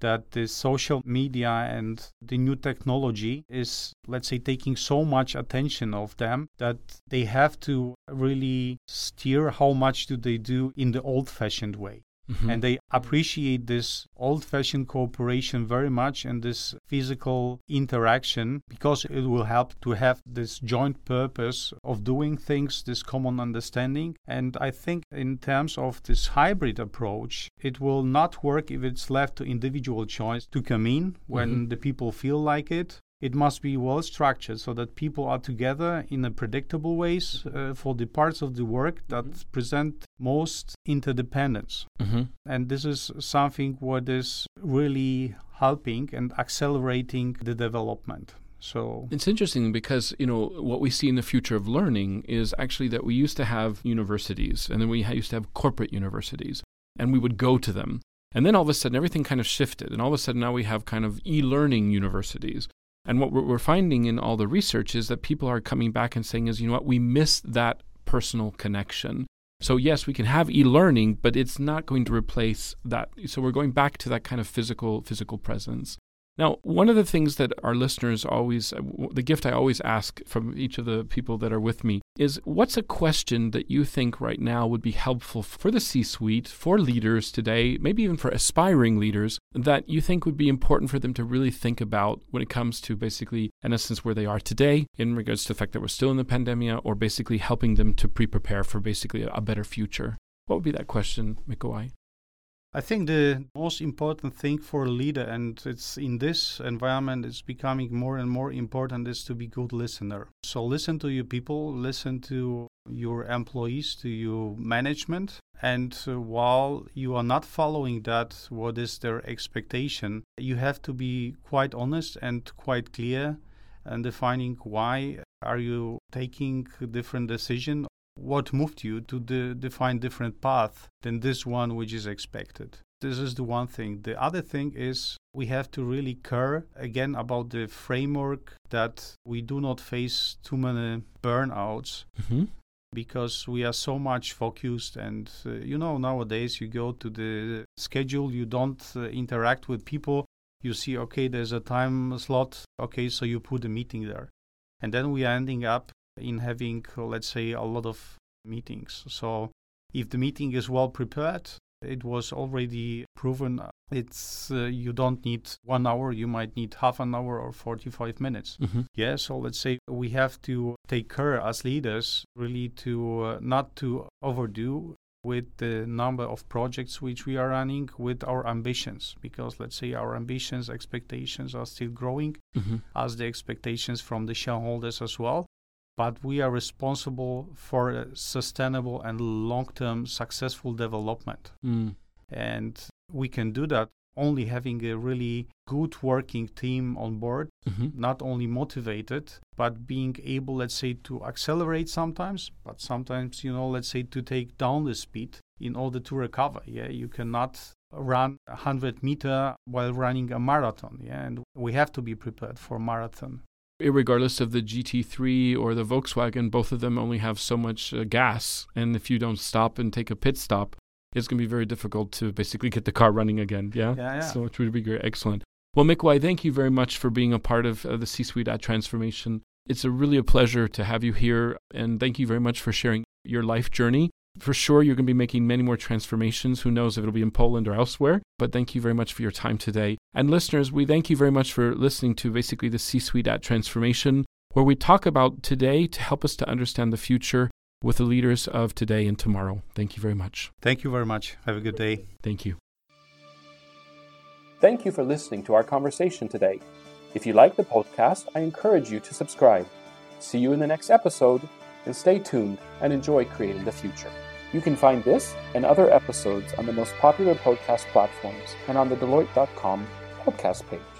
that 0.00 0.30
the 0.32 0.46
social 0.46 1.02
media 1.04 1.50
and 1.50 2.10
the 2.22 2.38
new 2.38 2.56
technology 2.56 3.44
is 3.48 3.92
let's 4.06 4.28
say 4.28 4.38
taking 4.38 4.76
so 4.76 5.04
much 5.04 5.34
attention 5.34 5.94
of 5.94 6.16
them 6.16 6.48
that 6.58 6.78
they 7.08 7.24
have 7.24 7.58
to 7.60 7.94
really 8.10 8.78
steer 8.86 9.50
how 9.50 9.72
much 9.72 10.06
do 10.06 10.16
they 10.16 10.38
do 10.38 10.72
in 10.76 10.92
the 10.92 11.02
old 11.02 11.28
fashioned 11.28 11.76
way 11.76 12.02
Mm-hmm. 12.30 12.50
And 12.50 12.62
they 12.62 12.78
appreciate 12.90 13.66
this 13.66 14.06
old 14.16 14.44
fashioned 14.44 14.88
cooperation 14.88 15.66
very 15.66 15.90
much 15.90 16.24
and 16.24 16.42
this 16.42 16.74
physical 16.86 17.60
interaction 17.68 18.62
because 18.68 19.04
it 19.06 19.22
will 19.22 19.44
help 19.44 19.74
to 19.82 19.92
have 19.92 20.20
this 20.26 20.58
joint 20.58 21.04
purpose 21.04 21.72
of 21.82 22.04
doing 22.04 22.36
things, 22.36 22.82
this 22.82 23.02
common 23.02 23.40
understanding. 23.40 24.16
And 24.26 24.56
I 24.60 24.70
think, 24.70 25.04
in 25.12 25.38
terms 25.38 25.78
of 25.78 26.02
this 26.02 26.28
hybrid 26.28 26.78
approach, 26.78 27.48
it 27.60 27.80
will 27.80 28.02
not 28.02 28.44
work 28.44 28.70
if 28.70 28.82
it's 28.82 29.10
left 29.10 29.36
to 29.36 29.44
individual 29.44 30.04
choice 30.06 30.46
to 30.46 30.62
come 30.62 30.86
in 30.86 31.16
when 31.26 31.50
mm-hmm. 31.50 31.68
the 31.68 31.76
people 31.76 32.12
feel 32.12 32.38
like 32.38 32.70
it 32.70 33.00
it 33.20 33.34
must 33.34 33.62
be 33.62 33.76
well 33.76 34.02
structured 34.02 34.60
so 34.60 34.72
that 34.74 34.94
people 34.94 35.24
are 35.24 35.38
together 35.38 36.06
in 36.08 36.24
a 36.24 36.30
predictable 36.30 36.96
ways 36.96 37.44
uh, 37.54 37.74
for 37.74 37.94
the 37.94 38.06
parts 38.06 38.42
of 38.42 38.56
the 38.56 38.64
work 38.64 39.02
that 39.08 39.24
mm-hmm. 39.24 39.50
present 39.52 40.04
most 40.18 40.74
interdependence 40.86 41.86
mm-hmm. 42.00 42.22
and 42.46 42.68
this 42.68 42.84
is 42.84 43.10
something 43.18 43.76
what 43.80 44.08
is 44.08 44.46
really 44.60 45.34
helping 45.54 46.08
and 46.12 46.32
accelerating 46.38 47.36
the 47.42 47.54
development 47.54 48.34
so 48.60 49.08
it's 49.10 49.28
interesting 49.28 49.70
because 49.72 50.14
you 50.18 50.26
know 50.26 50.46
what 50.46 50.80
we 50.80 50.90
see 50.90 51.08
in 51.08 51.14
the 51.14 51.22
future 51.22 51.56
of 51.56 51.68
learning 51.68 52.22
is 52.28 52.54
actually 52.58 52.88
that 52.88 53.04
we 53.04 53.14
used 53.14 53.36
to 53.36 53.44
have 53.44 53.80
universities 53.84 54.68
and 54.68 54.80
then 54.80 54.88
we 54.88 55.04
used 55.04 55.30
to 55.30 55.36
have 55.36 55.52
corporate 55.54 55.92
universities 55.92 56.62
and 56.98 57.12
we 57.12 57.18
would 57.18 57.36
go 57.36 57.56
to 57.58 57.72
them 57.72 58.00
and 58.32 58.44
then 58.44 58.54
all 58.54 58.62
of 58.62 58.68
a 58.68 58.74
sudden 58.74 58.96
everything 58.96 59.22
kind 59.24 59.40
of 59.40 59.46
shifted 59.46 59.92
and 59.92 60.02
all 60.02 60.08
of 60.08 60.14
a 60.14 60.18
sudden 60.18 60.40
now 60.40 60.52
we 60.52 60.64
have 60.64 60.84
kind 60.84 61.04
of 61.04 61.20
e-learning 61.24 61.90
universities 61.90 62.68
and 63.04 63.20
what 63.20 63.32
we're 63.32 63.58
finding 63.58 64.04
in 64.04 64.18
all 64.18 64.36
the 64.36 64.48
research 64.48 64.94
is 64.94 65.08
that 65.08 65.22
people 65.22 65.48
are 65.48 65.60
coming 65.60 65.92
back 65.92 66.14
and 66.14 66.26
saying, 66.26 66.46
is, 66.46 66.60
you 66.60 66.66
know 66.66 66.74
what, 66.74 66.84
we 66.84 66.98
miss 66.98 67.40
that 67.40 67.82
personal 68.04 68.52
connection. 68.52 69.26
So, 69.60 69.76
yes, 69.76 70.06
we 70.06 70.14
can 70.14 70.26
have 70.26 70.50
e 70.50 70.62
learning, 70.62 71.18
but 71.20 71.34
it's 71.34 71.58
not 71.58 71.86
going 71.86 72.04
to 72.04 72.14
replace 72.14 72.76
that. 72.84 73.08
So, 73.26 73.42
we're 73.42 73.50
going 73.50 73.72
back 73.72 73.98
to 73.98 74.08
that 74.10 74.22
kind 74.22 74.40
of 74.40 74.46
physical, 74.46 75.02
physical 75.02 75.36
presence. 75.36 75.98
Now, 76.38 76.58
one 76.62 76.88
of 76.88 76.94
the 76.94 77.04
things 77.04 77.34
that 77.36 77.52
our 77.64 77.74
listeners 77.74 78.24
always, 78.24 78.72
uh, 78.72 78.80
the 79.12 79.22
gift 79.24 79.44
I 79.44 79.50
always 79.50 79.80
ask 79.80 80.20
from 80.24 80.56
each 80.56 80.78
of 80.78 80.84
the 80.84 81.02
people 81.04 81.36
that 81.38 81.52
are 81.52 81.58
with 81.58 81.82
me 81.82 82.00
is 82.16 82.40
what's 82.44 82.76
a 82.76 82.82
question 82.82 83.50
that 83.50 83.72
you 83.72 83.84
think 83.84 84.20
right 84.20 84.40
now 84.40 84.64
would 84.64 84.80
be 84.80 84.92
helpful 84.92 85.42
for 85.42 85.72
the 85.72 85.80
C 85.80 86.04
suite, 86.04 86.46
for 86.46 86.78
leaders 86.78 87.32
today, 87.32 87.76
maybe 87.80 88.04
even 88.04 88.16
for 88.16 88.28
aspiring 88.28 89.00
leaders, 89.00 89.40
that 89.52 89.88
you 89.88 90.00
think 90.00 90.24
would 90.24 90.36
be 90.36 90.48
important 90.48 90.90
for 90.90 91.00
them 91.00 91.12
to 91.14 91.24
really 91.24 91.50
think 91.50 91.80
about 91.80 92.20
when 92.30 92.42
it 92.42 92.48
comes 92.48 92.80
to 92.82 92.94
basically, 92.94 93.50
in 93.64 93.72
essence, 93.72 94.04
where 94.04 94.14
they 94.14 94.26
are 94.26 94.40
today 94.40 94.86
in 94.96 95.16
regards 95.16 95.42
to 95.42 95.48
the 95.48 95.58
fact 95.58 95.72
that 95.72 95.80
we're 95.80 95.88
still 95.88 96.10
in 96.12 96.18
the 96.18 96.24
pandemic 96.24 96.78
or 96.84 96.94
basically 96.94 97.38
helping 97.38 97.74
them 97.74 97.94
to 97.94 98.06
pre 98.06 98.26
prepare 98.26 98.62
for 98.62 98.78
basically 98.78 99.22
a 99.22 99.40
better 99.40 99.64
future? 99.64 100.16
What 100.46 100.56
would 100.56 100.64
be 100.64 100.70
that 100.72 100.86
question, 100.86 101.38
Mikołaj? 101.48 101.90
I 102.74 102.82
think 102.82 103.06
the 103.06 103.46
most 103.54 103.80
important 103.80 104.34
thing 104.34 104.58
for 104.58 104.84
a 104.84 104.90
leader, 104.90 105.22
and 105.22 105.60
it's 105.64 105.96
in 105.96 106.18
this 106.18 106.60
environment, 106.60 107.24
it's 107.24 107.40
becoming 107.40 107.94
more 107.94 108.18
and 108.18 108.30
more 108.30 108.52
important, 108.52 109.08
is 109.08 109.24
to 109.24 109.34
be 109.34 109.46
good 109.46 109.72
listener. 109.72 110.28
So 110.44 110.62
listen 110.62 110.98
to 110.98 111.08
your 111.08 111.24
people, 111.24 111.72
listen 111.72 112.20
to 112.22 112.68
your 112.90 113.24
employees, 113.24 113.94
to 114.02 114.10
your 114.10 114.54
management, 114.58 115.40
and 115.62 115.94
while 116.06 116.86
you 116.94 117.16
are 117.16 117.24
not 117.24 117.44
following 117.44 118.02
that, 118.02 118.46
what 118.50 118.76
is 118.78 118.98
their 118.98 119.26
expectation, 119.28 120.22
you 120.36 120.56
have 120.56 120.80
to 120.82 120.92
be 120.92 121.36
quite 121.42 121.74
honest 121.74 122.18
and 122.20 122.54
quite 122.56 122.92
clear 122.92 123.38
and 123.84 124.04
defining 124.04 124.56
why 124.62 125.18
are 125.42 125.58
you 125.58 125.98
taking 126.12 126.66
different 126.90 127.28
decision 127.28 127.86
what 128.20 128.52
moved 128.52 128.84
you 128.84 129.00
to 129.02 129.20
de- 129.20 129.54
define 129.54 129.98
different 129.98 130.40
path 130.40 130.88
than 131.02 131.20
this 131.20 131.46
one 131.46 131.76
which 131.76 131.92
is 131.92 132.06
expected? 132.06 132.78
This 133.00 133.18
is 133.18 133.34
the 133.36 133.44
one 133.44 133.68
thing. 133.68 134.02
The 134.02 134.20
other 134.20 134.40
thing 134.42 134.74
is 134.74 135.16
we 135.32 135.46
have 135.46 135.70
to 135.72 135.84
really 135.84 136.14
care 136.14 136.66
again 136.74 137.14
about 137.14 137.50
the 137.50 137.68
framework 137.68 138.56
that 138.70 139.14
we 139.24 139.40
do 139.40 139.60
not 139.60 139.80
face 139.80 140.36
too 140.42 140.56
many 140.56 141.02
burnouts 141.22 142.04
mm-hmm. 142.20 142.44
because 142.92 143.46
we 143.46 143.64
are 143.64 143.72
so 143.72 144.00
much 144.00 144.32
focused 144.32 144.96
and 144.96 145.30
uh, 145.46 145.50
you 145.50 145.78
know 145.78 145.96
nowadays 145.96 146.60
you 146.60 146.66
go 146.66 146.90
to 146.90 147.08
the 147.08 147.64
schedule 147.76 148.32
you 148.32 148.44
don't 148.44 148.82
uh, 148.96 149.02
interact 149.02 149.68
with 149.68 149.84
people. 149.84 150.24
You 150.60 150.74
see 150.74 150.98
okay 150.98 151.28
there's 151.28 151.52
a 151.52 151.60
time 151.60 152.18
slot. 152.18 152.64
Okay 152.80 153.08
so 153.08 153.24
you 153.24 153.38
put 153.38 153.64
a 153.64 153.68
meeting 153.68 154.08
there. 154.08 154.28
And 154.80 154.92
then 154.92 155.12
we 155.12 155.24
are 155.24 155.34
ending 155.34 155.64
up 155.64 155.92
in 156.20 156.38
having, 156.38 156.84
let's 156.96 157.28
say, 157.28 157.52
a 157.52 157.62
lot 157.62 157.86
of 157.86 158.16
meetings. 158.44 159.04
So 159.08 159.50
if 159.92 160.10
the 160.10 160.18
meeting 160.18 160.52
is 160.52 160.68
well 160.68 160.88
prepared, 160.88 161.50
it 161.82 162.04
was 162.04 162.32
already 162.32 163.04
proven 163.14 163.60
it's 163.90 164.50
uh, 164.50 164.64
you 164.64 164.92
don't 164.92 165.24
need 165.24 165.48
one 165.64 165.86
hour 165.86 166.12
you 166.12 166.26
might 166.26 166.54
need 166.56 166.74
half 166.80 167.00
an 167.00 167.14
hour 167.14 167.38
or 167.38 167.52
45 167.52 168.20
minutes 168.20 168.58
mm-hmm. 168.60 168.82
yeah 168.94 169.16
so 169.16 169.38
let's 169.38 169.58
say 169.58 169.78
we 169.88 170.10
have 170.10 170.40
to 170.42 170.74
take 170.88 171.12
care 171.12 171.40
as 171.40 171.64
leaders 171.64 172.24
really 172.36 172.68
to 172.70 173.22
uh, 173.22 173.38
not 173.40 173.74
to 173.76 174.08
overdo 174.22 174.96
with 175.24 175.56
the 175.56 175.86
number 175.86 176.24
of 176.24 176.48
projects 176.48 177.02
which 177.02 177.26
we 177.26 177.36
are 177.36 177.48
running 177.48 177.88
with 177.98 178.22
our 178.24 178.46
ambitions 178.46 179.16
because 179.20 179.58
let's 179.58 179.76
say 179.76 179.92
our 179.92 180.16
ambitions 180.16 180.70
expectations 180.70 181.54
are 181.54 181.66
still 181.66 181.90
growing 181.90 182.36
mm-hmm. 182.56 182.76
as 182.94 183.16
the 183.16 183.26
expectations 183.26 184.00
from 184.00 184.26
the 184.26 184.34
shareholders 184.34 185.00
as 185.02 185.18
well 185.18 185.46
but 185.98 186.14
we 186.24 186.40
are 186.40 186.50
responsible 186.50 187.36
for 187.54 188.06
sustainable 188.14 188.98
and 189.02 189.20
long-term 189.20 190.06
successful 190.06 190.72
development 190.72 191.44
mm. 191.64 191.94
and 192.30 192.74
we 193.12 193.28
can 193.28 193.52
do 193.52 193.66
that 193.66 193.88
only 194.18 194.46
having 194.46 194.84
a 194.84 194.96
really 194.96 195.46
good 195.66 196.02
working 196.02 196.48
team 196.48 196.98
on 196.98 197.18
board, 197.18 197.48
mm-hmm. 197.66 197.88
not 197.94 198.20
only 198.20 198.46
motivated, 198.46 199.32
but 199.56 199.86
being 199.86 200.16
able, 200.24 200.56
let's 200.56 200.74
say, 200.74 200.94
to 201.04 201.24
accelerate 201.24 201.88
sometimes, 201.88 202.50
but 202.64 202.80
sometimes, 202.80 203.44
you 203.44 203.52
know, 203.52 203.68
let's 203.68 203.88
say 203.88 204.02
to 204.02 204.20
take 204.20 204.58
down 204.58 204.84
the 204.84 204.94
speed 204.94 205.38
in 205.60 205.76
order 205.76 206.00
to 206.00 206.16
recover. 206.16 206.60
Yeah, 206.66 206.88
you 206.88 207.08
cannot 207.08 207.58
run 207.92 208.36
a 208.48 208.52
100 208.52 209.02
meter 209.02 209.54
while 209.64 209.92
running 209.92 210.32
a 210.32 210.38
marathon. 210.38 211.00
Yeah, 211.02 211.22
and 211.24 211.44
we 211.54 211.72
have 211.72 211.92
to 211.92 212.02
be 212.02 212.14
prepared 212.14 212.58
for 212.58 212.78
marathon. 212.78 213.42
Regardless 213.80 214.40
of 214.40 214.50
the 214.50 214.60
GT3 214.60 215.56
or 215.56 215.74
the 215.74 215.84
Volkswagen, 215.84 216.50
both 216.50 216.72
of 216.72 216.80
them 216.80 216.98
only 216.98 217.18
have 217.18 217.38
so 217.38 217.56
much 217.56 217.94
uh, 217.94 218.04
gas. 218.04 218.66
And 218.74 218.96
if 218.96 219.08
you 219.08 219.18
don't 219.18 219.38
stop 219.38 219.78
and 219.78 219.92
take 219.92 220.10
a 220.10 220.16
pit 220.16 220.36
stop, 220.36 220.74
it's 221.14 221.28
going 221.28 221.38
to 221.38 221.42
be 221.42 221.48
very 221.48 221.64
difficult 221.64 222.10
to 222.12 222.32
basically 222.32 222.70
get 222.70 222.84
the 222.84 222.92
car 222.92 223.12
running 223.12 223.38
again. 223.38 223.72
Yeah. 223.74 223.94
Yeah. 223.96 224.14
yeah. 224.14 224.20
So 224.20 224.44
it 224.44 224.58
would 224.58 224.72
be 224.72 224.80
great. 224.80 225.04
Excellent. 225.04 225.44
Well, 225.74 225.84
Mikołaj, 225.84 226.20
thank 226.20 226.44
you 226.44 226.52
very 226.52 226.70
much 226.70 226.96
for 226.96 227.08
being 227.08 227.32
a 227.32 227.38
part 227.38 227.66
of 227.66 227.86
uh, 227.86 227.96
the 227.96 228.06
C 228.06 228.24
Suite 228.24 228.48
at 228.48 228.60
Transformation. 228.60 229.42
It's 229.68 229.84
a 229.84 229.90
really 229.90 230.16
a 230.16 230.24
pleasure 230.24 230.66
to 230.66 230.84
have 230.84 231.04
you 231.04 231.12
here. 231.12 231.56
And 231.72 232.00
thank 232.00 232.18
you 232.18 232.26
very 232.26 232.40
much 232.40 232.60
for 232.60 232.72
sharing 232.72 233.04
your 233.22 233.42
life 233.42 233.70
journey. 233.70 234.10
For 234.40 234.54
sure, 234.54 234.82
you're 234.82 234.94
going 234.94 235.06
to 235.06 235.12
be 235.12 235.14
making 235.14 235.46
many 235.46 235.62
more 235.62 235.76
transformations. 235.76 236.60
Who 236.60 236.70
knows 236.70 236.96
if 236.96 237.02
it'll 237.02 237.12
be 237.12 237.22
in 237.22 237.30
Poland 237.30 237.66
or 237.66 237.74
elsewhere? 237.74 238.22
But 238.38 238.52
thank 238.52 238.74
you 238.74 238.80
very 238.80 238.94
much 238.94 239.12
for 239.12 239.22
your 239.22 239.32
time 239.32 239.58
today. 239.58 239.98
And 240.14 240.30
listeners, 240.30 240.70
we 240.70 240.86
thank 240.86 241.10
you 241.10 241.16
very 241.16 241.32
much 241.32 241.52
for 241.52 241.74
listening 241.74 242.14
to 242.16 242.30
basically 242.30 242.68
the 242.68 242.78
C 242.78 242.98
Suite 242.98 243.26
at 243.26 243.42
Transformation, 243.42 244.24
where 244.52 244.64
we 244.64 244.76
talk 244.76 245.06
about 245.06 245.42
today 245.42 245.86
to 245.88 246.00
help 246.00 246.24
us 246.24 246.36
to 246.36 246.48
understand 246.48 246.92
the 246.92 246.96
future 246.96 247.50
with 247.82 247.96
the 247.96 248.04
leaders 248.04 248.46
of 248.48 248.74
today 248.74 249.06
and 249.06 249.18
tomorrow. 249.18 249.62
Thank 249.74 249.96
you 249.96 250.02
very 250.02 250.14
much. 250.14 250.50
Thank 250.60 250.84
you 250.84 250.90
very 250.90 251.06
much. 251.06 251.36
Have 251.44 251.56
a 251.56 251.60
good 251.60 251.76
day. 251.76 252.06
Thank 252.22 252.44
you. 252.44 252.56
Thank 254.60 254.84
you 254.84 254.92
for 254.92 255.04
listening 255.04 255.42
to 255.44 255.54
our 255.54 255.64
conversation 255.64 256.28
today. 256.28 256.60
If 257.14 257.26
you 257.26 257.32
like 257.32 257.56
the 257.56 257.64
podcast, 257.64 258.26
I 258.34 258.40
encourage 258.40 258.90
you 258.90 259.00
to 259.00 259.14
subscribe. 259.14 259.66
See 260.20 260.38
you 260.38 260.52
in 260.52 260.58
the 260.58 260.66
next 260.66 260.90
episode, 260.90 261.42
and 261.86 261.94
stay 261.94 262.18
tuned 262.18 262.58
and 262.80 262.92
enjoy 262.92 263.24
creating 263.24 263.64
the 263.64 263.72
future. 263.72 264.10
You 264.52 264.60
can 264.60 264.76
find 264.76 265.04
this 265.04 265.34
and 265.54 265.64
other 265.64 265.92
episodes 265.92 266.54
on 266.54 266.66
the 266.66 266.72
most 266.72 266.94
popular 266.96 267.34
podcast 267.34 267.86
platforms 267.88 268.56
and 268.66 268.78
on 268.78 268.88
the 268.88 268.96
Deloitte.com 268.96 269.86
podcast 270.24 270.66
page. 270.68 270.97